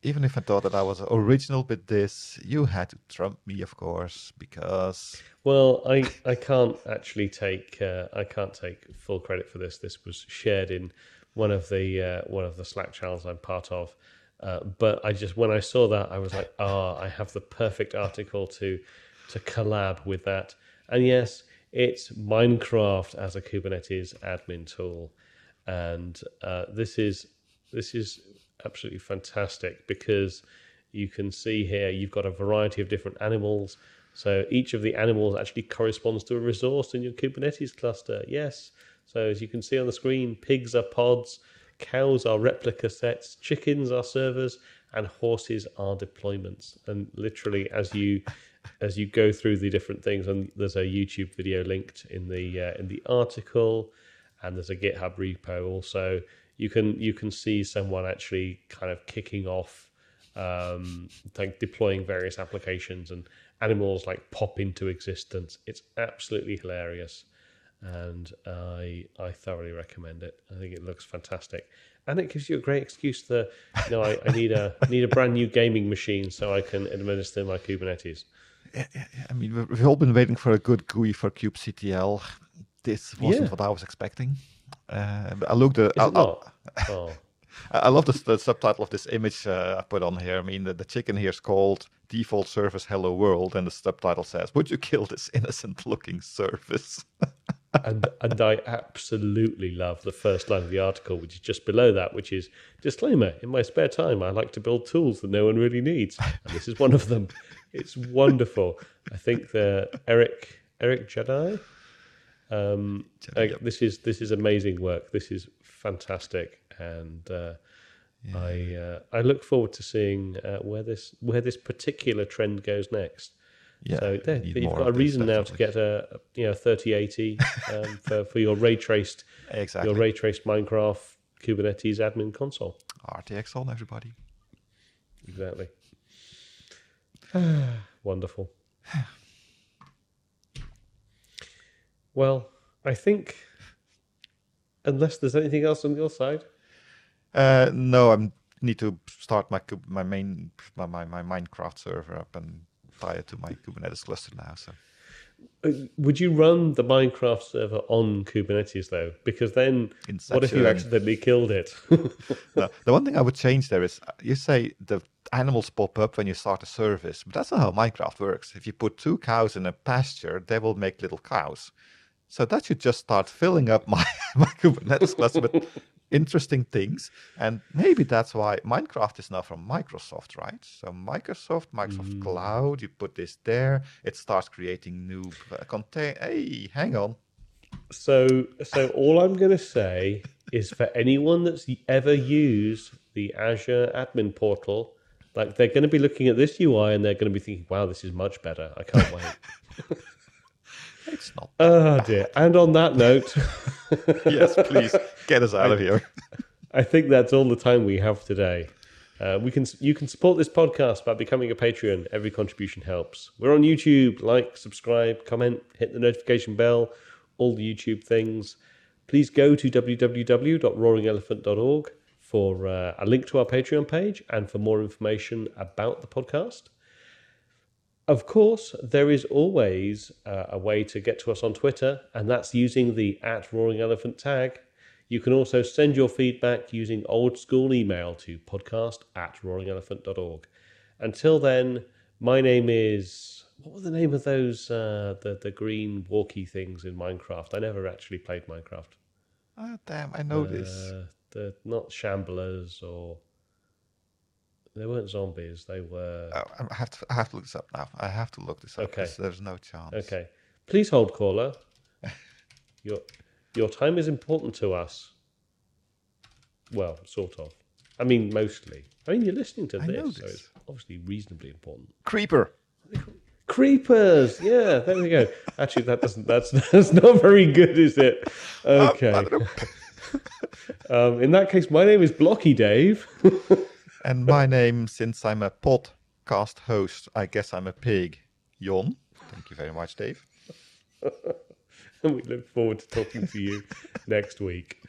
Even 0.06 0.24
if 0.24 0.38
I 0.38 0.42
thought 0.42 0.62
that 0.64 0.76
I 0.76 0.84
was 0.84 1.02
original 1.10 1.64
with 1.64 1.88
this, 1.88 2.40
you 2.46 2.66
had 2.66 2.90
to 2.90 2.98
trump 3.10 3.40
me, 3.48 3.62
of 3.64 3.76
course, 3.76 4.32
because 4.38 5.22
Well, 5.44 5.82
I, 5.90 6.08
I 6.26 6.36
can't 6.36 6.78
actually 6.88 7.30
take 7.30 7.82
uh, 7.82 8.08
I 8.14 8.24
can't 8.24 8.54
take 8.54 8.80
full 8.96 9.20
credit 9.20 9.50
for 9.50 9.58
this. 9.58 9.80
This 9.80 10.06
was 10.06 10.26
shared 10.28 10.70
in 10.70 10.92
one 11.34 11.52
of 11.52 11.68
the 11.70 11.86
uh, 12.02 12.22
one 12.28 12.46
of 12.46 12.56
the 12.56 12.64
Slack 12.64 12.94
channels 12.94 13.26
I'm 13.26 13.38
part 13.38 13.72
of. 13.72 13.96
Uh, 14.42 14.60
but 14.78 15.04
I 15.04 15.12
just 15.12 15.38
when 15.38 15.50
I 15.50 15.60
saw 15.60 15.88
that 15.88 16.12
I 16.12 16.20
was 16.20 16.34
like, 16.36 16.52
ah, 16.60 16.98
I 16.98 17.10
have 17.10 17.34
the 17.34 17.42
perfect 17.42 17.96
article 17.96 18.46
to 18.60 18.80
to 19.30 19.40
collab 19.40 20.06
with 20.06 20.24
that. 20.26 20.54
And 20.90 21.04
yes, 21.06 21.44
it's 21.72 22.12
Minecraft 22.12 23.16
as 23.16 23.36
a 23.36 23.42
Kubernetes 23.42 24.14
admin 24.24 24.68
tool, 24.68 25.12
and 25.66 26.22
uh, 26.44 26.66
this 26.72 27.00
is 27.00 27.26
this 27.74 27.96
is 27.96 28.20
absolutely 28.66 29.00
fantastic 29.00 29.88
because 29.88 30.44
you 30.92 31.08
can 31.08 31.32
see 31.32 31.66
here 31.66 31.90
you've 31.90 32.12
got 32.12 32.26
a 32.26 32.32
variety 32.32 32.82
of 32.82 32.90
different 32.90 33.18
animals. 33.22 33.78
So 34.14 34.46
each 34.50 34.74
of 34.74 34.82
the 34.82 34.96
animals 34.96 35.36
actually 35.36 35.64
corresponds 35.64 36.24
to 36.26 36.38
a 36.38 36.40
resource 36.40 36.94
in 36.94 37.04
your 37.04 37.12
Kubernetes 37.14 37.76
cluster. 37.76 38.24
Yes. 38.28 38.72
So 39.06 39.20
as 39.30 39.42
you 39.42 39.48
can 39.48 39.62
see 39.62 39.78
on 39.78 39.86
the 39.86 39.92
screen, 39.92 40.36
pigs 40.36 40.74
are 40.74 40.84
pods, 40.84 41.40
cows 41.80 42.26
are 42.26 42.40
replica 42.40 42.90
sets, 42.90 43.36
chickens 43.36 43.92
are 43.92 44.04
servers, 44.04 44.60
and 44.94 45.08
horses 45.08 45.68
are 45.78 45.96
deployments. 45.96 46.78
And 46.88 47.08
literally, 47.16 47.70
as 47.72 47.94
you 47.94 48.22
as 48.82 48.98
you 48.98 49.06
go 49.06 49.32
through 49.32 49.58
the 49.58 49.70
different 49.70 50.04
things, 50.04 50.28
and 50.28 50.52
there's 50.56 50.76
a 50.76 50.84
YouTube 50.84 51.36
video 51.36 51.64
linked 51.64 52.06
in 52.10 52.28
the 52.28 52.62
uh, 52.62 52.80
in 52.80 52.88
the 52.88 53.04
article, 53.08 53.92
and 54.42 54.56
there's 54.56 54.70
a 54.70 54.76
GitHub 54.76 55.18
repo 55.18 55.68
also. 55.68 56.22
You 56.58 56.70
can 56.70 57.00
you 57.00 57.14
can 57.14 57.32
see 57.32 57.64
someone 57.64 58.06
actually 58.06 58.60
kind 58.70 58.92
of 58.92 59.06
kicking 59.08 59.46
off, 59.48 59.90
um, 60.36 61.10
like 61.38 61.60
deploying 61.60 62.06
various 62.06 62.40
applications, 62.40 63.12
and 63.12 63.28
animals 63.62 64.06
like 64.08 64.32
pop 64.32 64.60
into 64.60 64.88
existence. 64.88 65.58
It's 65.68 65.82
absolutely 65.98 66.58
hilarious, 66.58 67.26
and 67.82 68.32
I 68.48 69.06
I 69.20 69.32
thoroughly 69.32 69.72
recommend 69.72 70.24
it. 70.24 70.40
I 70.50 70.58
think 70.60 70.74
it 70.74 70.84
looks 70.84 71.04
fantastic, 71.04 71.68
and 72.08 72.20
it 72.20 72.30
gives 72.32 72.50
you 72.50 72.56
a 72.58 72.62
great 72.62 72.82
excuse 72.82 73.22
to, 73.24 73.48
you 73.86 73.92
know, 73.92 74.02
I, 74.04 74.18
I 74.26 74.32
need 74.32 74.52
a 74.54 74.76
need 74.90 75.04
a 75.04 75.10
brand 75.10 75.34
new 75.34 75.48
gaming 75.48 75.90
machine 75.90 76.32
so 76.32 76.54
I 76.54 76.62
can 76.62 76.88
administer 76.88 77.44
my 77.44 77.58
Kubernetes. 77.58 78.24
I 79.30 79.34
mean, 79.34 79.56
we've- 79.56 79.68
we've 79.70 79.88
all 79.88 79.96
been 79.96 80.14
waiting 80.14 80.36
for 80.36 80.52
a 80.52 80.60
good 80.60 80.86
GUI 80.88 81.14
for 81.14 81.30
kubectl. 81.32 82.22
This 82.84 83.18
wasn't 83.20 83.46
Yeah. 83.46 83.50
what 83.50 83.62
I 83.62 83.70
was 83.70 83.84
expecting. 83.84 84.36
Uh, 84.90 85.36
I 85.48 85.54
looked 85.54 85.78
at. 85.78 85.92
Is 85.96 86.12
I? 86.16 86.36
Oh. 86.90 87.12
I, 87.72 87.90
love 87.90 88.06
the, 88.06 88.12
the 88.12 88.38
subtitle 88.38 88.84
of 88.84 88.90
this 88.90 89.08
image 89.12 89.48
uh, 89.48 89.78
I 89.80 89.84
put 89.84 90.04
on 90.04 90.18
here. 90.18 90.38
I 90.38 90.42
mean, 90.42 90.66
the, 90.66 90.74
the 90.74 90.86
chicken 90.86 91.16
here 91.16 91.30
is 91.30 91.40
called 91.40 91.88
"Default 92.10 92.48
Service 92.48 92.86
Hello 92.86 93.14
World," 93.14 93.56
and 93.56 93.66
the 93.66 93.72
subtitle 93.72 94.24
says, 94.24 94.54
"Would 94.54 94.70
you 94.70 94.78
kill 94.78 95.06
this 95.06 95.30
innocent-looking 95.34 96.22
service?" 96.22 97.06
and 97.86 98.08
and 98.22 98.42
I 98.42 98.60
absolutely 98.68 99.72
love 99.72 100.02
the 100.02 100.12
first 100.12 100.50
line 100.50 100.64
of 100.64 100.70
the 100.70 100.80
article, 100.80 101.18
which 101.18 101.36
is 101.36 101.40
just 101.40 101.66
below 101.66 101.92
that, 101.94 102.14
which 102.14 102.32
is 102.32 102.50
disclaimer: 102.82 103.34
In 103.42 103.50
my 103.50 103.62
spare 103.62 103.88
time, 103.88 104.22
I 104.22 104.30
like 104.30 104.52
to 104.54 104.60
build 104.60 104.86
tools 104.86 105.22
that 105.22 105.32
no 105.32 105.46
one 105.46 105.56
really 105.56 105.82
needs, 105.82 106.18
and 106.20 106.54
this 106.54 106.68
is 106.68 106.80
one 106.80 106.94
of 106.94 107.08
them. 107.08 107.28
It's 107.74 107.98
wonderful. 107.98 108.80
I 109.12 109.18
think 109.18 109.52
the 109.52 109.90
Eric 110.08 110.60
Eric 110.82 111.10
Jadi. 111.10 111.60
Um. 112.52 113.06
This 113.62 113.82
is 113.82 114.00
this 114.00 114.22
is 114.22 114.32
amazing 114.32 114.82
work. 114.82 115.12
This 115.12 115.32
is 115.32 115.48
fantastic, 115.62 116.62
and 116.78 117.30
uh, 117.30 117.54
yeah. 118.24 118.38
I 118.38 118.76
uh, 118.76 119.00
I 119.14 119.22
look 119.22 119.44
forward 119.44 119.74
to 119.74 119.84
seeing 119.84 120.38
uh, 120.44 120.60
where 120.60 120.84
this 120.84 121.16
where 121.20 121.42
this 121.42 121.58
particular 121.58 122.26
trend 122.26 122.64
goes 122.64 122.92
next. 122.92 123.34
Yeah, 123.84 124.00
so 124.00 124.18
there, 124.18 124.38
you've 124.44 124.76
got 124.76 124.88
a 124.88 124.92
reason 124.92 125.28
now 125.28 125.44
to 125.44 125.56
get 125.56 125.76
a, 125.76 126.08
a 126.12 126.18
you 126.34 126.46
know 126.48 126.54
thirty 126.54 126.94
eighty 126.94 127.38
um, 127.72 127.98
for 128.02 128.26
for 128.26 128.40
your 128.40 128.56
ray 128.56 128.76
traced 128.76 129.26
exactly 129.52 129.92
your 129.92 130.00
ray 130.00 130.12
traced 130.12 130.44
Minecraft 130.46 130.98
Kubernetes 131.44 132.00
admin 132.00 132.34
console. 132.34 132.78
RTX 133.08 133.56
on 133.56 133.70
everybody. 133.70 134.14
Exactly. 135.28 135.68
Wonderful. 138.04 138.50
well, 142.16 142.48
I 142.84 142.94
think 142.94 143.36
unless 144.86 145.18
there's 145.18 145.36
anything 145.36 145.64
else 145.64 145.84
on 145.86 145.96
your 145.96 146.10
side. 146.10 146.44
Uh, 147.34 147.70
no, 147.74 148.14
I 148.14 148.32
need 148.62 148.80
to 148.80 148.98
start 149.08 149.52
my 149.52 149.60
my 149.88 150.04
main 150.04 150.52
my, 150.76 150.86
my, 150.86 151.06
my 151.06 151.22
Minecraft 151.22 151.78
server 151.78 152.18
up 152.18 152.36
and 152.36 152.62
tie 153.00 153.14
it 153.14 153.28
to 153.28 153.38
my 153.38 153.50
Kubernetes 153.50 154.06
cluster 154.06 154.34
now. 154.38 154.54
So, 154.56 154.72
uh, 155.66 155.88
would 155.98 156.20
you 156.20 156.32
run 156.32 156.74
the 156.74 156.84
Minecraft 156.84 157.42
server 157.42 157.82
on 157.90 158.24
Kubernetes 158.24 158.90
though? 158.90 159.12
Because 159.26 159.52
then, 159.52 159.92
what 160.30 160.44
if 160.44 160.54
you 160.54 160.66
accidentally 160.66 161.18
killed 161.18 161.52
it? 161.52 161.76
no, 162.56 162.70
the 162.86 162.94
one 162.94 163.04
thing 163.04 163.18
I 163.18 163.22
would 163.22 163.36
change 163.36 163.70
there 163.70 163.84
is 163.84 164.00
uh, 164.08 164.12
you 164.22 164.36
say 164.36 164.72
the 164.80 165.02
animals 165.34 165.70
pop 165.70 166.00
up 166.00 166.18
when 166.18 166.28
you 166.28 166.34
start 166.34 166.64
a 166.64 166.68
service, 166.68 167.24
but 167.24 167.34
that's 167.34 167.52
not 167.52 167.60
how 167.60 167.72
Minecraft 167.72 168.20
works. 168.20 168.56
If 168.56 168.66
you 168.66 168.72
put 168.72 168.98
two 168.98 169.18
cows 169.18 169.58
in 169.58 169.66
a 169.66 169.74
pasture, 169.74 170.42
they 170.46 170.60
will 170.60 170.76
make 170.76 171.02
little 171.02 171.18
cows. 171.18 171.72
So 172.28 172.46
that 172.46 172.66
should 172.66 172.80
just 172.80 173.00
start 173.00 173.30
filling 173.30 173.70
up 173.70 173.88
my, 173.88 174.04
my 174.36 174.48
Kubernetes 174.62 175.16
cluster 175.16 175.42
with 175.42 175.82
interesting 176.12 176.66
things. 176.66 177.12
And 177.38 177.62
maybe 177.74 178.04
that's 178.04 178.34
why 178.34 178.58
Minecraft 178.66 179.20
is 179.20 179.32
now 179.32 179.42
from 179.42 179.68
Microsoft, 179.68 180.38
right? 180.38 180.64
So 180.64 180.90
Microsoft, 180.90 181.68
Microsoft 181.74 182.16
mm. 182.16 182.22
Cloud, 182.22 182.82
you 182.82 182.90
put 182.90 183.16
this 183.16 183.38
there, 183.44 183.84
it 184.04 184.16
starts 184.16 184.50
creating 184.50 185.08
new 185.08 185.24
uh, 185.52 185.64
contain. 185.66 186.16
Hey, 186.20 186.70
hang 186.74 186.96
on. 186.96 187.16
So, 187.92 188.48
so 188.64 188.88
all 188.90 189.22
I'm 189.22 189.34
going 189.34 189.52
to 189.52 189.58
say 189.58 190.24
is 190.52 190.72
for 190.72 190.90
anyone 190.96 191.44
that's 191.44 191.68
ever 191.88 192.14
used 192.14 192.92
the 193.14 193.34
Azure 193.36 193.92
admin 193.96 194.36
portal, 194.36 194.94
like 195.36 195.56
they're 195.56 195.68
going 195.68 195.84
to 195.84 195.90
be 195.90 196.00
looking 196.00 196.28
at 196.28 196.38
this 196.38 196.60
UI 196.60 196.94
and 196.94 197.04
they're 197.04 197.14
going 197.14 197.26
to 197.26 197.30
be 197.30 197.40
thinking, 197.40 197.66
"Wow, 197.70 197.86
this 197.86 198.04
is 198.04 198.14
much 198.14 198.42
better. 198.42 198.72
I 198.78 198.84
can't 198.84 199.12
wait." 199.12 199.98
It's 201.08 201.32
not. 201.36 201.50
Oh 201.60 202.00
dear. 202.02 202.28
And 202.36 202.56
on 202.56 202.74
that 202.74 202.96
note, 202.96 203.36
yes, 204.26 204.56
please 204.68 204.96
get 205.28 205.44
us 205.44 205.54
out 205.54 205.72
I, 205.72 205.74
of 205.74 205.80
here. 205.80 206.02
I 206.74 206.82
think 206.84 207.10
that's 207.10 207.34
all 207.34 207.48
the 207.48 207.56
time 207.56 207.86
we 207.86 207.98
have 207.98 208.24
today. 208.26 208.68
Uh, 209.20 209.38
we 209.42 209.52
can 209.52 209.66
you 209.80 209.94
can 209.94 210.08
support 210.08 210.38
this 210.38 210.50
podcast 210.50 211.06
by 211.06 211.14
becoming 211.14 211.52
a 211.52 211.56
Patreon. 211.56 212.08
Every 212.12 212.32
contribution 212.32 212.82
helps. 212.82 213.32
We're 213.40 213.54
on 213.54 213.62
YouTube. 213.62 214.22
Like, 214.22 214.58
subscribe, 214.58 215.24
comment, 215.26 215.64
hit 215.78 215.94
the 215.94 216.00
notification 216.00 216.56
bell, 216.56 216.90
all 217.38 217.56
the 217.56 217.74
YouTube 217.74 218.04
things. 218.04 218.58
Please 219.08 219.30
go 219.30 219.56
to 219.56 219.70
www.roaringelephant.org 219.70 221.92
for 222.20 222.68
uh, 222.68 222.96
a 222.98 223.06
link 223.06 223.28
to 223.28 223.38
our 223.38 223.46
Patreon 223.46 223.88
page 223.88 224.24
and 224.30 224.50
for 224.50 224.58
more 224.58 224.82
information 224.82 225.48
about 225.56 226.02
the 226.02 226.08
podcast. 226.08 226.64
Of 228.08 228.28
course, 228.28 228.76
there 228.84 229.10
is 229.10 229.26
always 229.26 230.12
uh, 230.26 230.46
a 230.50 230.60
way 230.60 230.84
to 230.84 231.00
get 231.00 231.18
to 231.20 231.32
us 231.32 231.42
on 231.42 231.54
Twitter, 231.54 232.02
and 232.14 232.30
that's 232.30 232.54
using 232.54 232.96
the 232.96 233.20
at 233.24 233.52
Roaring 233.52 233.82
Elephant 233.82 234.20
tag. 234.20 234.60
You 235.08 235.20
can 235.20 235.34
also 235.34 235.64
send 235.64 235.96
your 235.96 236.10
feedback 236.10 236.72
using 236.72 237.04
old 237.08 237.38
school 237.38 237.74
email 237.74 238.14
to 238.16 238.38
podcast 238.40 239.00
at 239.16 239.38
roaringelephant.org. 239.44 240.48
Until 241.00 241.40
then, 241.40 241.84
my 242.20 242.42
name 242.42 242.70
is. 242.70 243.44
What 243.64 243.74
was 243.74 243.84
the 243.84 243.92
name 243.92 244.14
of 244.14 244.24
those 244.24 244.70
uh, 244.70 245.16
the 245.22 245.40
the 245.42 245.52
green 245.52 246.06
walkie 246.08 246.46
things 246.46 246.86
in 246.86 246.96
Minecraft? 246.96 247.56
I 247.56 247.60
never 247.60 247.88
actually 247.88 248.20
played 248.20 248.46
Minecraft. 248.48 248.94
Oh 249.58 249.78
damn! 249.88 250.12
I 250.14 250.22
know 250.22 250.44
uh, 250.44 250.48
this. 250.48 250.92
The 251.32 251.56
not 251.66 251.90
shamblers 251.90 252.84
or 252.84 253.18
they 254.76 254.86
weren't 254.86 255.10
zombies. 255.10 255.66
They 255.66 255.82
were. 255.82 256.30
Oh, 256.34 256.66
I 256.70 256.74
have 256.74 256.90
to. 256.92 257.06
I 257.10 257.14
have 257.14 257.30
to 257.30 257.38
look 257.38 257.46
this 257.46 257.56
up 257.56 257.68
now. 257.74 257.88
I 257.98 258.08
have 258.08 258.32
to 258.32 258.42
look 258.42 258.62
this 258.62 258.78
up. 258.78 258.86
Okay. 258.86 259.08
There's 259.18 259.42
no 259.42 259.58
chance. 259.58 259.94
Okay. 259.94 260.28
Please 260.68 260.90
hold, 260.90 261.14
caller. 261.14 261.54
your 262.84 262.98
your 263.56 263.70
time 263.70 263.98
is 263.98 264.08
important 264.08 264.54
to 264.56 264.74
us. 264.74 265.14
Well, 266.74 267.00
sort 267.06 267.40
of. 267.40 267.54
I 268.00 268.04
mean, 268.04 268.32
mostly. 268.34 268.84
I 269.08 269.12
mean, 269.12 269.22
you're 269.22 269.36
listening 269.36 269.68
to 269.70 269.80
this, 269.80 270.04
this, 270.04 270.16
so 270.18 270.26
it's 270.26 270.50
obviously 270.68 270.98
reasonably 270.98 271.50
important. 271.50 271.94
Creeper. 272.04 272.52
Creepers. 273.48 274.42
Yeah, 274.42 274.80
there 274.80 274.98
we 274.98 275.10
go. 275.10 275.28
Actually, 275.60 275.84
that 275.84 276.02
doesn't. 276.02 276.28
That's 276.28 276.52
that's 276.72 276.92
not 276.92 277.22
very 277.22 277.52
good, 277.52 277.78
is 277.78 277.98
it? 277.98 278.28
Okay. 278.66 279.14
um, 280.90 281.22
in 281.22 281.32
that 281.32 281.50
case, 281.50 281.72
my 281.72 281.86
name 281.86 282.02
is 282.02 282.12
Blocky 282.12 282.54
Dave. 282.54 283.08
And 284.06 284.24
my 284.28 284.46
name, 284.46 284.88
since 284.88 285.26
I'm 285.26 285.42
a 285.42 285.50
podcast 285.50 286.60
host, 286.60 287.10
I 287.16 287.26
guess 287.26 287.56
I'm 287.56 287.66
a 287.66 287.74
pig. 287.74 288.20
Jhon. 288.62 288.96
Thank 289.32 289.50
you 289.50 289.56
very 289.56 289.74
much, 289.74 289.96
Dave. 289.96 290.24
and 291.02 292.14
we 292.16 292.22
look 292.22 292.48
forward 292.48 292.78
to 292.78 292.88
talking 292.88 293.26
to 293.26 293.42
you 293.42 293.64
next 294.08 294.40
week. 294.40 294.84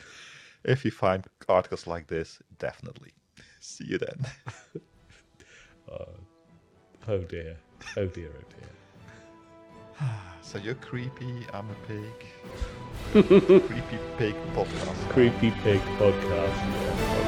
If 0.64 0.85
you 0.85 0.90
find 0.90 1.24
articles 1.48 1.87
like 1.87 2.09
this, 2.09 2.42
definitely. 2.59 3.14
See 3.61 3.87
you 3.87 3.96
then. 3.96 4.26
uh, 5.90 6.05
oh 7.09 7.18
dear. 7.20 7.57
Oh 7.96 8.05
dear, 8.05 8.29
oh 8.38 8.44
dear. 9.98 10.09
so 10.42 10.59
you're 10.59 10.74
creepy, 10.74 11.46
I'm 11.55 11.70
a 11.70 11.76
pig. 11.88 12.26
creepy 13.12 13.98
pig 14.18 14.35
podcast. 14.55 15.09
Creepy 15.09 15.52
pig 15.62 15.81
podcast. 15.98 16.55
Yeah. 16.55 17.26